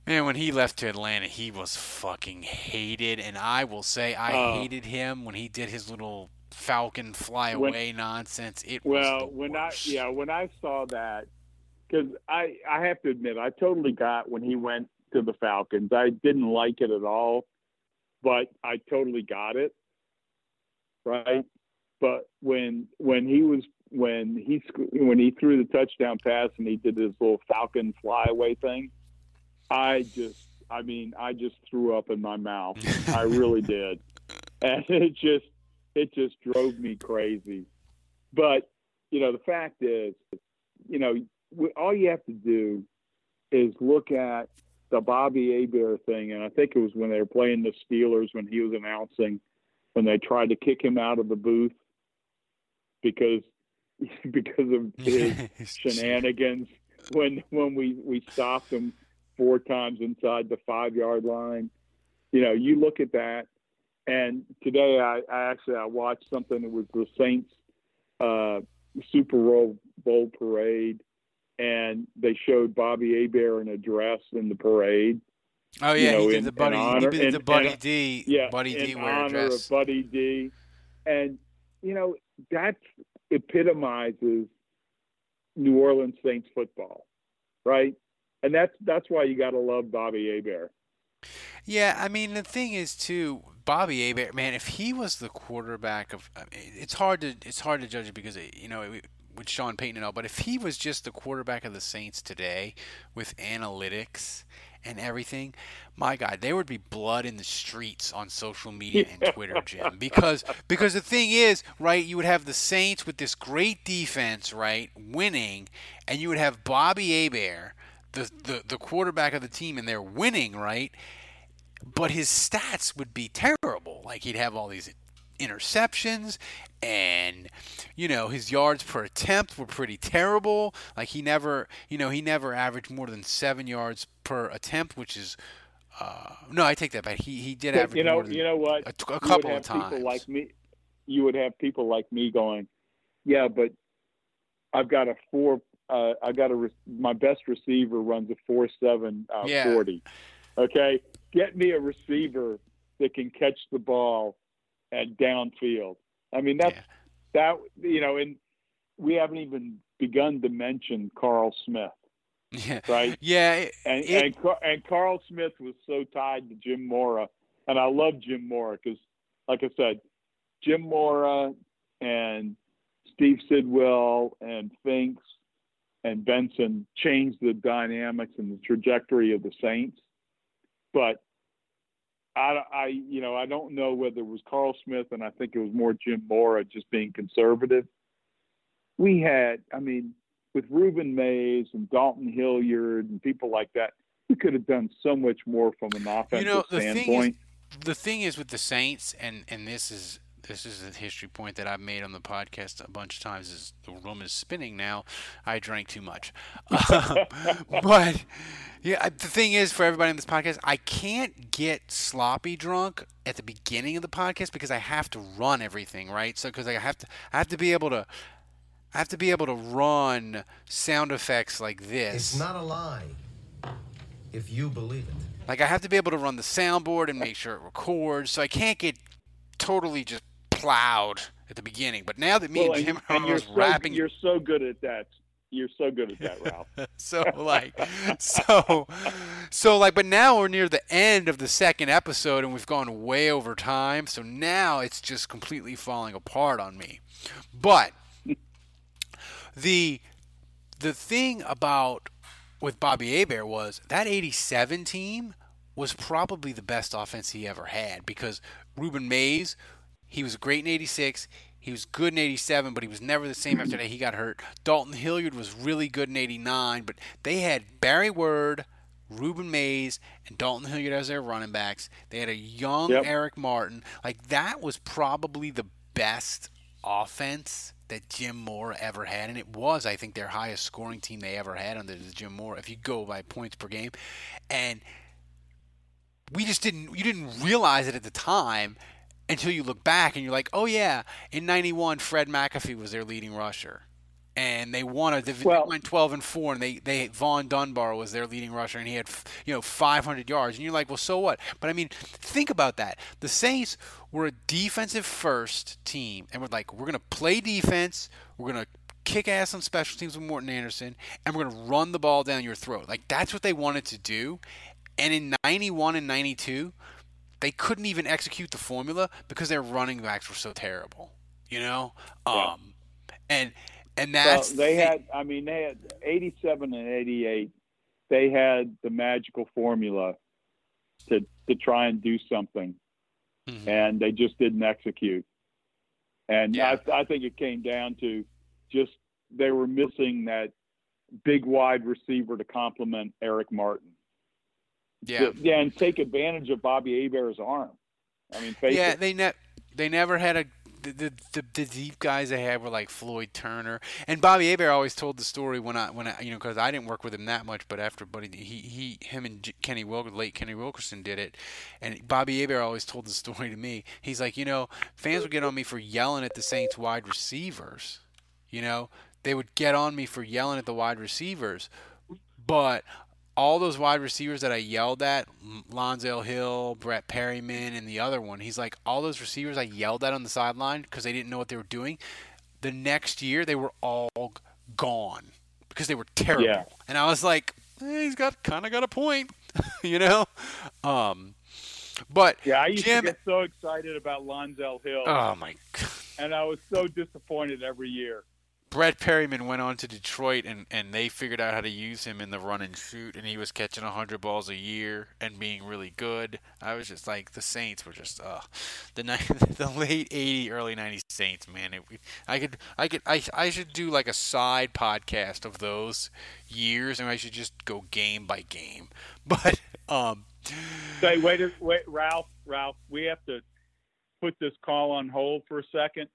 [0.05, 4.33] man, when he left to Atlanta, he was fucking hated and I will say I
[4.33, 8.63] uh, hated him when he did his little Falcon fly away when, nonsense.
[8.65, 9.87] It well, when worst.
[9.87, 11.27] I yeah, when I saw that
[11.89, 15.91] cuz I I have to admit I totally got when he went to the Falcons.
[15.93, 17.45] I didn't like it at all
[18.23, 19.73] but I totally got it.
[21.05, 21.45] Right.
[21.99, 24.61] But when when he was when he
[24.91, 28.91] when he threw the touchdown pass and he did this little falcon flyaway thing,
[29.69, 30.39] I just
[30.69, 32.77] I mean I just threw up in my mouth.
[33.09, 33.99] I really did,
[34.61, 35.45] and it just
[35.95, 37.65] it just drove me crazy.
[38.33, 38.69] But
[39.09, 40.13] you know the fact is
[40.87, 41.15] you know,
[41.75, 42.83] all you have to do
[43.51, 44.49] is look at
[44.89, 48.29] the Bobby Hebert thing, and I think it was when they were playing the Steelers
[48.31, 49.39] when he was announcing
[49.93, 51.73] when they tried to kick him out of the booth
[53.01, 53.41] because
[54.31, 55.33] because of his
[55.65, 56.67] shenanigans
[57.11, 58.93] when when we we stopped him
[59.37, 61.69] four times inside the five yard line.
[62.31, 63.47] You know, you look at that,
[64.05, 66.61] and today I, I actually I watched something.
[66.61, 67.51] That was the Saints
[68.19, 68.59] uh,
[69.11, 69.37] Super
[70.03, 71.01] Bowl parade,
[71.59, 75.19] and they showed Bobby Hebert in a dress in the parade.
[75.81, 76.75] Oh yeah, you know, he did in- the Buddy.
[76.75, 78.23] honor- he did the Buddy in- D.
[78.27, 79.65] yeah, Buddy D wear dress.
[79.65, 80.51] of Buddy D,
[81.05, 81.37] and
[81.81, 82.15] you know
[82.51, 82.75] that
[83.31, 84.47] epitomizes
[85.55, 87.05] New Orleans Saints football,
[87.65, 87.93] right?
[88.43, 90.71] And that's that's why you got to love Bobby Hebert.
[91.65, 96.13] Yeah, I mean the thing is too, Bobby Hebert, man, if he was the quarterback
[96.13, 98.93] of, I mean, it's hard to it's hard to judge it because you know
[99.37, 102.21] with Sean Payton and all, but if he was just the quarterback of the Saints
[102.21, 102.73] today
[103.15, 104.43] with analytics
[104.83, 105.53] and everything,
[105.95, 109.97] my God, there would be blood in the streets on social media and Twitter, Jim,
[109.97, 114.53] because because the thing is, right, you would have the Saints with this great defense,
[114.53, 115.67] right, winning,
[116.07, 117.73] and you would have Bobby Hebert.
[118.13, 120.91] The, the, the quarterback of the team and they're winning right
[121.95, 124.01] but his stats would be terrible.
[124.03, 124.93] Like he'd have all these
[125.39, 126.37] interceptions
[126.83, 127.47] and
[127.95, 132.21] you know his yards per attempt were pretty terrible like he never you know he
[132.21, 135.35] never averaged more than seven yards per attempt which is
[135.99, 138.43] uh, no i take that back he, he did average you know, more than you
[138.43, 138.83] know what?
[138.85, 140.47] a, a You would couple have of times People like me,
[141.07, 142.67] you would have people like me going,
[143.25, 143.71] "Yeah, but
[144.73, 145.61] I've got a four.
[145.89, 149.73] Uh, I got a re- my best receiver runs a four seven uh, Yeah.
[149.73, 150.03] forty.
[150.57, 152.59] Okay, get me a receiver
[152.99, 154.35] that can catch the ball
[154.91, 155.95] at downfield.
[156.33, 156.77] I mean that's
[157.33, 158.35] that you know, and
[158.97, 161.91] we haven't even begun to mention Carl Smith,
[162.51, 163.17] yeah right?
[163.21, 167.27] yeah it- and it- and, and Carl Smith was so tied to Jim Mora,
[167.67, 168.99] and I love Jim Mora because,
[169.47, 170.01] like I said,
[170.63, 171.53] Jim Mora
[172.01, 172.55] and
[173.13, 175.23] Steve Sidwell and Finks
[176.03, 179.99] and Benson changed the dynamics and the trajectory of the Saints,
[180.93, 181.21] but.
[182.37, 185.53] I, I, you know, I don't know whether it was Carl Smith and I think
[185.55, 187.85] it was more Jim Mora just being conservative.
[188.97, 190.13] We had, I mean,
[190.53, 193.93] with Rueben Mayes and Dalton Hilliard and people like that,
[194.29, 197.03] we could have done so much more from an offensive you know the thing is
[197.03, 197.35] standpoint.
[197.85, 201.55] the thing is with the Saints and and this is this is a history point
[201.57, 204.77] that I've made on the podcast a bunch of times is the room is spinning
[204.77, 205.03] now.
[205.45, 206.33] I drank too much.
[206.89, 207.17] Um,
[207.83, 208.23] but
[208.83, 213.35] yeah the thing is for everybody in this podcast I can't get sloppy drunk at
[213.35, 216.37] the beginning of the podcast because I have to run everything right?
[216.37, 218.05] So because I have to I have to be able to
[218.93, 222.15] I have to be able to run sound effects like this.
[222.33, 223.03] It's not a lie
[224.33, 225.47] if you believe it.
[225.47, 228.31] like I have to be able to run the soundboard and make sure it records,
[228.31, 228.97] so I can't get
[229.57, 232.03] totally just plowed at the beginning.
[232.05, 234.81] But now that me Well, and Jim and are so, rapping, you're so good at
[234.81, 235.07] that.
[235.49, 236.67] You're so good at that, Ralph.
[236.97, 237.73] so like,
[238.19, 238.85] so,
[239.49, 243.03] so like, but now we're near the end of the second episode and we've gone
[243.03, 244.07] way over time.
[244.07, 246.99] So now it's just completely falling apart on me.
[247.53, 247.91] But
[249.55, 250.01] the
[250.79, 252.09] the thing about
[252.61, 255.33] with Bobby Hebert was that 87 team
[255.75, 258.41] was probably the best offense he ever had because
[258.77, 259.55] Rueben Mayes,
[260.07, 261.27] he was great in 86.
[261.59, 263.87] He was good in 87, but he was never the same after that.
[263.87, 264.39] He got hurt.
[264.63, 268.63] Dalton Hilliard was really good in 89, but they had Barry Word,
[269.11, 271.89] Rueben Mayes, and Dalton Hilliard as their running backs.
[272.09, 273.03] They had a young Yep.
[273.05, 273.83] Eric Martin.
[274.03, 276.49] Like, that was probably the best
[276.83, 281.19] offense that Jim Mora ever had, and it was, I think, their highest scoring team
[281.19, 282.59] they ever had under the Jim Mora.
[282.59, 283.91] If you go by points per game,
[284.49, 284.81] and
[286.33, 288.75] we just didn't, you didn't realize it at the time
[289.29, 293.03] until you look back and you're like, oh yeah, in '91, Fred McAfee was their
[293.03, 293.83] leading rusher.
[294.35, 297.95] And they won a div- Well- went 12 and four, and they they Vaughn Dunbar
[297.95, 299.09] was their leading rusher, and he had
[299.47, 300.57] you know 500 yards.
[300.57, 301.39] And you're like, well, so what?
[301.59, 302.99] But I mean, think about that.
[303.19, 303.77] The Saints
[304.11, 308.09] were a defensive first team, and we're like, we're gonna play defense.
[308.37, 308.67] We're gonna
[309.05, 312.43] kick ass on special teams with Morten Andersen, and we're gonna run the ball down
[312.43, 312.87] your throat.
[312.87, 314.39] Like that's what they wanted to do.
[314.97, 316.73] And in 91 and 92,
[317.39, 321.11] they couldn't even execute the formula because their running backs were so terrible.
[321.49, 321.93] You know,
[322.25, 322.73] um,
[323.29, 323.53] and
[323.95, 325.03] and that's well, they the- had.
[325.13, 327.51] I mean, they had 87 and 88.
[328.09, 330.15] They had the magical formula
[331.09, 332.75] to to try and do something,
[333.47, 333.67] Mhm.
[333.67, 335.25] and they just didn't execute.
[336.27, 336.77] And Yeah.
[336.87, 338.25] I, I think it came down to
[338.69, 338.91] just
[339.31, 340.51] they were missing that
[341.23, 343.91] big wide receiver to complement Eric Martin.
[345.03, 347.71] Yeah, yeah, and take advantage of Bobby Hebert's arm.
[348.33, 348.99] I mean, yeah, it.
[348.99, 349.33] they ne-
[349.75, 350.45] they never had a
[350.93, 353.79] the, the, the deep guys they had were like Floyd Turner.
[354.07, 356.71] And Bobby Hebert always told the story when I when I you know because I
[356.71, 360.17] didn't work with him that much but after Buddy he he him and Kenny Wilkerson
[360.17, 361.35] late Kenny Wilkerson did it.
[361.81, 363.83] And Bobby Hebert always told the story to me.
[364.01, 367.07] He's like you know fans would get on me for yelling at the Saints wide
[367.07, 367.99] receivers.
[368.49, 368.89] You know
[369.23, 371.69] they would get on me for yelling at the wide receivers.
[372.45, 372.85] But
[373.37, 375.27] all those wide receivers that I yelled at,
[375.71, 380.03] Lonzell Hill, Brett Perriman, and the other one, he's like, all those receivers I yelled
[380.03, 381.99] at on the sideline because they didn't know what they were doing.
[382.61, 384.33] The next year, they were all
[384.75, 385.27] gone
[385.69, 386.45] because they were terrible.
[386.45, 386.63] Yeah.
[386.87, 389.29] And I was like, eh, he's got kind of got a point,
[389.83, 390.25] you know.
[390.83, 391.35] Um,
[392.11, 395.03] but yeah, I used Jim, to get so excited about Lonzell Hill.
[395.05, 395.89] Oh my god!
[396.19, 398.23] And I was so disappointed every year.
[398.77, 402.21] Brett Perriman went on to Detroit and, and they figured out how to use him
[402.21, 405.65] in the run and shoot and he was catching 100 balls a year and being
[405.65, 406.37] really good.
[406.61, 408.41] I was just like the Saints were just uh
[408.93, 409.01] the
[409.57, 411.73] the late 80 early 90s Saints man.
[411.73, 411.81] It,
[412.27, 416.11] I could I could I I should do like a side podcast of those
[416.47, 418.89] years and I should just go game by game.
[419.25, 419.59] But
[419.89, 420.25] um
[421.01, 423.39] Say wait wait Ralph Ralph we have to
[424.21, 426.09] put this call on hold for a second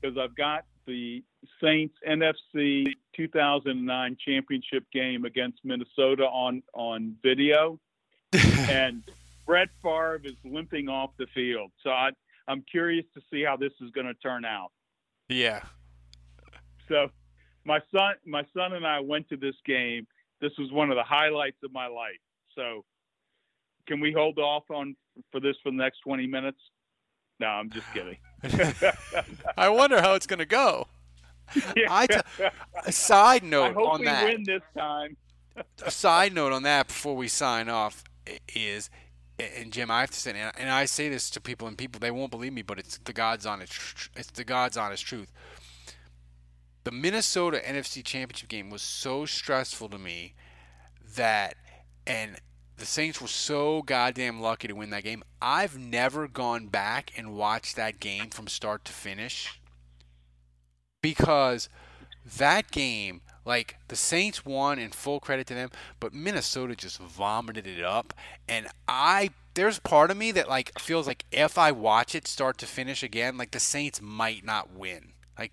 [0.00, 1.22] because I've got the
[1.62, 2.86] Saints NFC
[3.16, 7.78] 2009 championship game against Minnesota on on video,
[8.32, 9.02] and
[9.46, 11.70] Brett Favre is limping off the field.
[11.82, 12.10] So I,
[12.48, 14.72] I'm curious to see how this is going to turn out.
[15.28, 15.62] Yeah.
[16.88, 17.08] So
[17.64, 20.06] my son, my son and I went to this game.
[20.40, 22.20] This was one of the highlights of my life.
[22.54, 22.84] So
[23.86, 24.96] can we hold off on
[25.32, 26.58] for this for the next 20 minutes?
[27.38, 28.18] No, I'm just kidding.
[29.56, 30.86] I wonder how it's going to go.
[31.76, 31.86] Yeah.
[31.90, 32.20] I t-
[32.84, 34.24] a side note I hope on we that.
[34.24, 35.16] win this time.
[35.84, 38.04] a side note on that before we sign off
[38.54, 38.90] is,
[39.38, 42.10] and Jim, I have to say, and I say this to people, and people they
[42.10, 45.32] won't believe me, but it's the God's honest, it's the God's honest truth.
[46.84, 50.34] The Minnesota NFC Championship game was so stressful to me
[51.16, 51.56] that,
[52.06, 52.36] and
[52.76, 55.22] the Saints were so goddamn lucky to win that game.
[55.40, 59.60] I've never gone back and watched that game from start to finish
[61.02, 61.68] because
[62.38, 65.70] that game, like the Saints won, and full credit to them,
[66.00, 68.14] but Minnesota just vomited it up,
[68.48, 69.30] and I.
[69.54, 73.02] There's part of me that like feels like if I watch it start to finish
[73.02, 75.52] again, like the Saints might not win, like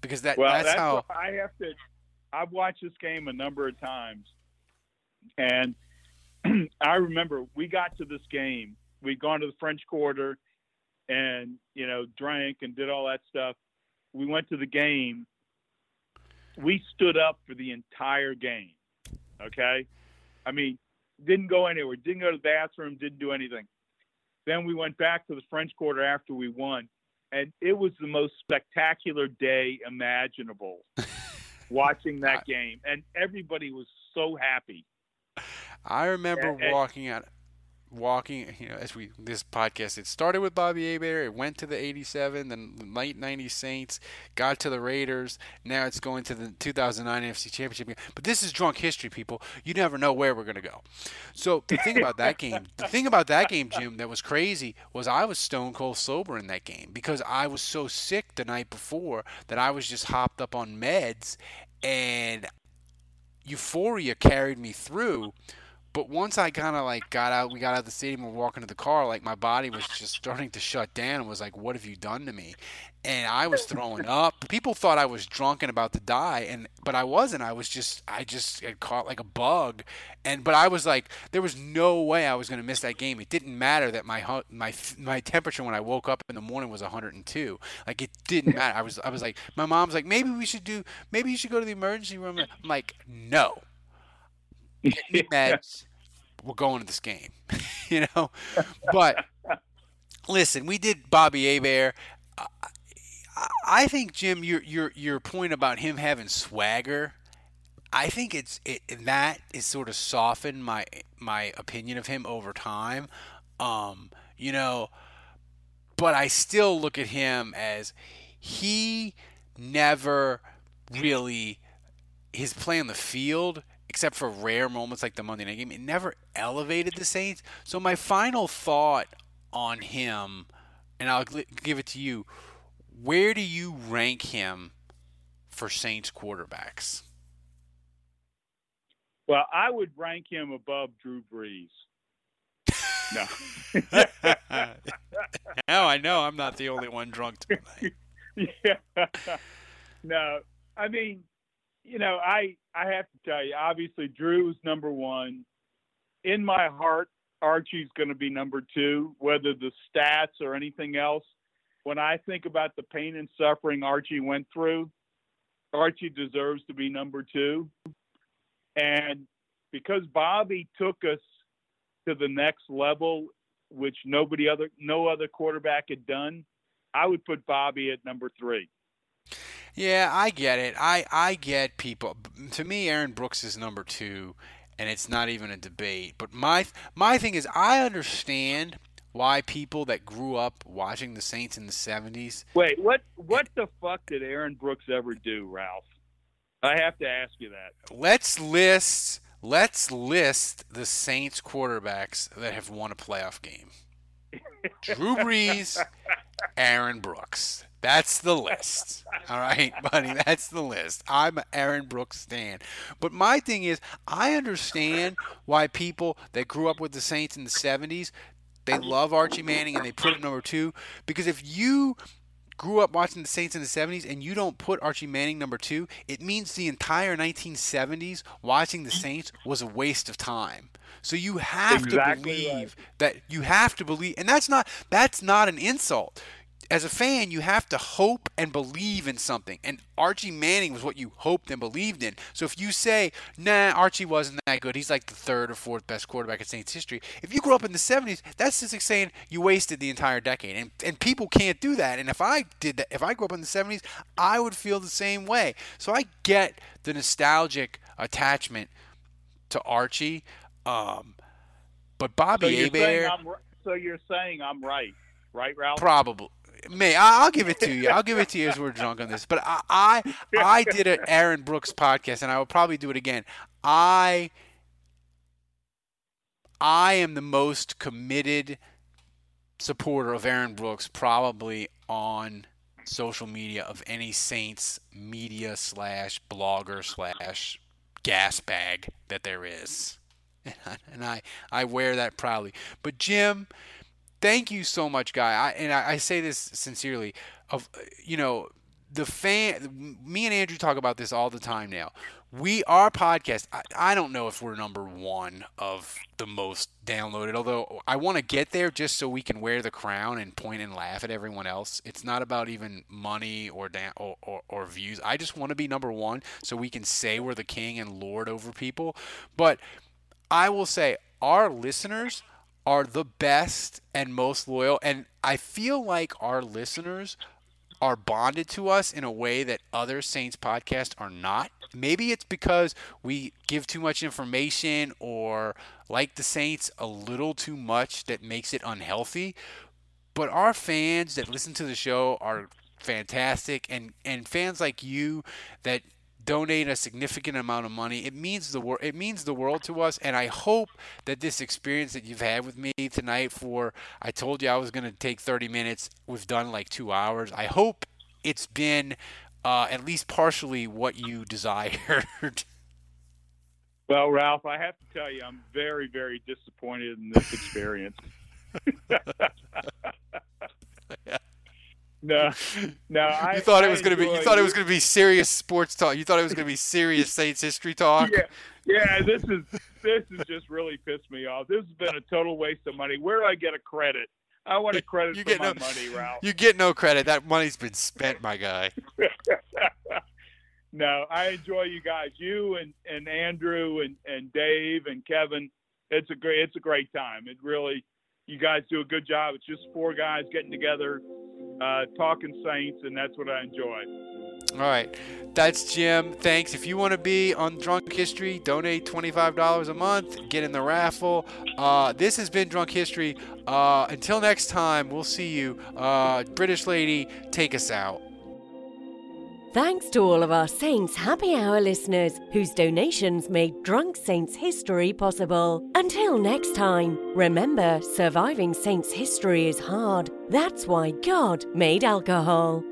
[0.00, 1.72] because that well, that's, that's how I have to.
[2.32, 4.26] I've watched this game a number of times,
[5.38, 5.76] and
[6.80, 8.76] I remember we got to this game.
[9.02, 10.36] We'd gone to the French Quarter,
[11.08, 13.56] and you know, drank and did all that stuff.
[14.12, 15.26] We went to the game.
[16.58, 18.72] We stood up for the entire game.
[19.40, 19.86] Okay,
[20.44, 20.78] I mean,
[21.24, 21.96] didn't go anywhere.
[21.96, 22.96] Didn't go to the bathroom.
[23.00, 23.66] Didn't do anything.
[24.46, 26.88] Then we went back to the French Quarter after we won,
[27.32, 30.84] and it was the most spectacular day imaginable.
[31.70, 34.84] watching that game, and everybody was so happy.
[35.84, 37.26] I remember And- and- walking out,
[37.90, 38.54] walking.
[38.58, 41.26] You know, as we this podcast, it started with Bobby Hebert.
[41.26, 44.00] It went to the '87, then the late '90s Saints,
[44.34, 45.38] got to the Raiders.
[45.64, 47.96] Now it's going to the 2009 NFC Championship game.
[48.14, 49.42] But this is drunk history, people.
[49.64, 50.82] You never know where we're gonna go.
[51.32, 54.74] So the thing about that game, the thing about that game, Jim, that was crazy
[54.92, 58.44] was I was stone cold sober in that game because I was so sick the
[58.44, 61.36] night before that I was just hopped up on meds
[61.82, 62.46] and
[63.44, 65.32] euphoria carried me through.
[65.92, 68.34] But once I kind of like got out, we got out of the stadium and
[68.34, 71.40] walking to the car, like my body was just starting to shut down and was
[71.40, 72.54] like, "What have you done to me?"
[73.04, 74.48] And I was throwing up.
[74.48, 77.42] People thought I was drunk and about to die, and but I wasn't.
[77.42, 79.82] I was just, I just had caught like a bug,
[80.24, 82.96] and but I was like, there was no way I was going to miss that
[82.96, 83.18] game.
[83.18, 86.70] It didn't matter that my my my temperature when I woke up in the morning
[86.70, 87.58] was 102.
[87.88, 88.78] Like it didn't matter.
[88.78, 91.50] I was I was like, my mom's like, maybe we should do, maybe you should
[91.50, 92.38] go to the emergency room.
[92.38, 93.62] I'm like, no
[95.32, 95.84] meds.
[96.42, 97.30] We're going to this game,
[97.88, 98.30] you know.
[98.92, 99.24] But
[100.28, 101.94] listen, we did Bobby Hebert.
[102.38, 107.14] I, I think Jim, your your your point about him having swagger,
[107.92, 110.84] I think it's it that is sort of softened my
[111.18, 113.08] my opinion of him over time.
[113.58, 114.88] Um, you know,
[115.96, 117.92] but I still look at him as
[118.38, 119.14] he
[119.58, 120.40] never
[120.90, 121.58] really
[122.32, 123.62] his play on the field
[124.00, 127.42] except for rare moments like the Monday night game, it never elevated the Saints.
[127.64, 129.06] So my final thought
[129.52, 130.46] on him,
[130.98, 132.24] and I'll give it to you,
[133.02, 134.70] where do you rank him
[135.50, 137.02] for Saints quarterbacks?
[139.28, 141.68] Well, I would rank him above Drew Brees.
[143.14, 143.26] No.
[145.68, 147.92] now I know I'm not the only one drunk tonight.
[148.64, 149.06] yeah.
[150.02, 150.40] No,
[150.74, 151.22] I mean,
[151.90, 155.44] you know, I I have to tell you, obviously Drew Drew's number one.
[156.22, 157.08] In my heart,
[157.42, 161.24] Archie's going to be number two, whether the stats or anything else.
[161.84, 164.90] When I think about the pain and suffering Archie went through,
[165.72, 167.68] Archie deserves to be number two.
[168.76, 169.26] And
[169.72, 171.18] because Bobby took us
[172.06, 173.28] to the next level,
[173.70, 176.44] which nobody other no other quarterback had done,
[176.94, 178.68] I would put Bobby at number three.
[179.74, 180.74] Yeah, I get it.
[180.78, 182.16] I I get people.
[182.52, 184.34] To me, Aaron Brooks is number two,
[184.78, 186.14] and it's not even a debate.
[186.18, 188.78] But my my thing is, I understand
[189.12, 192.44] why people that grew up watching the Saints in the '70s.
[192.54, 195.84] Wait, what what the fuck did Aaron Brooks ever do, Ralph?
[196.62, 197.94] I have to ask you that.
[197.94, 203.70] Let's list let's list the Saints quarterbacks that have won a playoff game.
[204.82, 205.82] Drew Brees,
[206.56, 207.64] Aaron Brooks.
[207.80, 209.04] That's the list.
[209.28, 211.02] All right, buddy, that's the list.
[211.08, 212.58] I'm an Aaron Brooks stan.
[213.00, 215.16] But my thing is, I understand
[215.46, 218.10] why people that grew up with the Saints in the 70s,
[218.66, 220.72] they love Archie Manning and they put him number 2
[221.06, 221.96] because if you
[222.56, 225.56] grew up watching the Saints in the 70s and you don't put Archie Manning number
[225.56, 230.68] 2, it means the entire 1970s watching the Saints was a waste of time.
[231.02, 232.98] So you have exactly to believe right.
[232.98, 236.22] that you have to believe and that's not that's not an insult
[236.70, 239.58] as a fan, you have to hope and believe in something.
[239.64, 242.14] And Archie Manning was what you hoped and believed in.
[242.32, 245.86] So if you say, nah, Archie wasn't that good, he's like the third or fourth
[245.86, 247.00] best quarterback in Saints history.
[247.22, 250.20] If you grew up in the 70s, that's just like saying you wasted the entire
[250.20, 250.56] decade.
[250.56, 251.98] And, and people can't do that.
[251.98, 253.82] And if I did that, if I grew up in the 70s,
[254.16, 255.54] I would feel the same way.
[255.78, 258.70] So I get the nostalgic attachment
[259.50, 260.24] to Archie.
[260.64, 261.14] Um,
[261.98, 262.78] but Bobby so
[263.12, 263.26] I'm,
[263.64, 264.94] so you're saying I'm right,
[265.32, 265.78] right, Ralph?
[265.78, 266.28] Probably.
[266.68, 267.88] May I- I'll give it to you.
[267.88, 269.24] I'll give it to you as we're drunk on this.
[269.24, 272.96] But I, I, I did an Aaron Brooks podcast, and I will probably do it
[272.96, 273.24] again.
[273.64, 274.30] I,
[276.60, 278.58] I am the most committed
[279.58, 282.46] supporter of Aaron Brooks, probably on
[282.84, 287.60] social media of any Saints media slash blogger slash
[288.02, 289.98] gas bag that there is,
[290.92, 292.52] and I, I wear that proudly.
[292.82, 293.46] But Jim
[294.20, 295.32] thank you so much, guy.
[295.32, 297.14] I, and I, I say this sincerely.
[297.50, 298.48] Of uh, you know,
[298.92, 299.98] the fan.
[300.04, 301.92] Me and Andrew talk about this all the time now.
[302.32, 303.48] We our podcast.
[303.52, 307.34] I, I don't know if we're number one of the most downloaded.
[307.34, 310.62] Although I want to get there just so we can wear the crown and point
[310.62, 311.82] and laugh at everyone else.
[311.84, 315.00] It's not about even money or da- or, or, or views.
[315.04, 318.00] I just want to be number one so we can say we're the king and
[318.00, 318.94] lord over people.
[319.36, 319.58] But
[320.30, 322.22] I will say our listeners
[322.66, 324.78] are the best and most loyal.
[324.82, 327.16] And I feel like our listeners
[327.82, 331.50] are bonded to us in a way that other Saints podcasts are not.
[331.74, 335.54] Maybe it's because we give too much information or
[335.88, 339.34] like the Saints a little too much that makes it unhealthy.
[340.14, 342.48] But our fans that listen to the show are
[342.78, 345.22] fantastic and and fans like you
[345.64, 345.82] that
[346.30, 348.06] donate a significant amount of money.
[348.06, 348.78] It means the world.
[348.84, 350.68] It means the world to us, and I hope
[351.04, 353.32] that this experience that you've had with me tonight.
[353.32, 355.90] For I told you I was going to take 30 minutes.
[356.06, 357.32] We've done like two hours.
[357.32, 357.84] I hope
[358.22, 358.94] it's been
[359.44, 362.06] uh, at least partially what you desired.
[363.88, 367.96] Well, Ralph, I have to tell you, I'm very, very disappointed in this experience.
[372.02, 372.30] no,
[372.88, 373.00] no.
[373.00, 374.08] I, you thought it was going to be.
[374.10, 375.96] You thought it was going to be serious sports talk.
[375.96, 378.10] You thought it was going to be serious Saints history talk.
[378.10, 378.26] Yeah,
[378.66, 379.00] yeah.
[379.02, 379.44] This is
[379.82, 381.48] this has just really pissed me off.
[381.48, 382.98] This has been a total waste of money.
[382.98, 384.08] Where do I get a credit?
[384.46, 386.18] I want a credit You for get my no- money, Ralph.
[386.22, 387.06] You get no credit.
[387.06, 388.70] That money's been spent, my guy.
[390.72, 392.10] no, I enjoy you guys.
[392.16, 395.50] You and, and Andrew and, and Dave and Kevin.
[395.90, 397.24] It's a great it's a great time.
[397.26, 397.84] It really
[398.26, 399.34] you guys do a good job.
[399.34, 401.00] It's just four guys getting together,
[401.60, 403.84] uh, talking Saints, and that's what I enjoy.
[404.54, 404.94] All right.
[405.34, 406.12] That's Jim.
[406.12, 406.54] Thanks.
[406.54, 410.28] If you want to be on Drunk History, donate $25 a month.
[410.28, 411.24] Get in the raffle.
[411.56, 413.16] Uh, this has been Drunk History.
[413.46, 415.58] Uh, until next time, we'll see you.
[415.76, 418.02] Uh, British lady, take us out.
[419.52, 424.92] Thanks to all of our Saints Happy Hour listeners whose donations made Drunk Saints history
[424.92, 425.68] possible.
[425.74, 430.08] Until next time, remember surviving Saints history is hard.
[430.28, 432.62] That's why God made alcohol.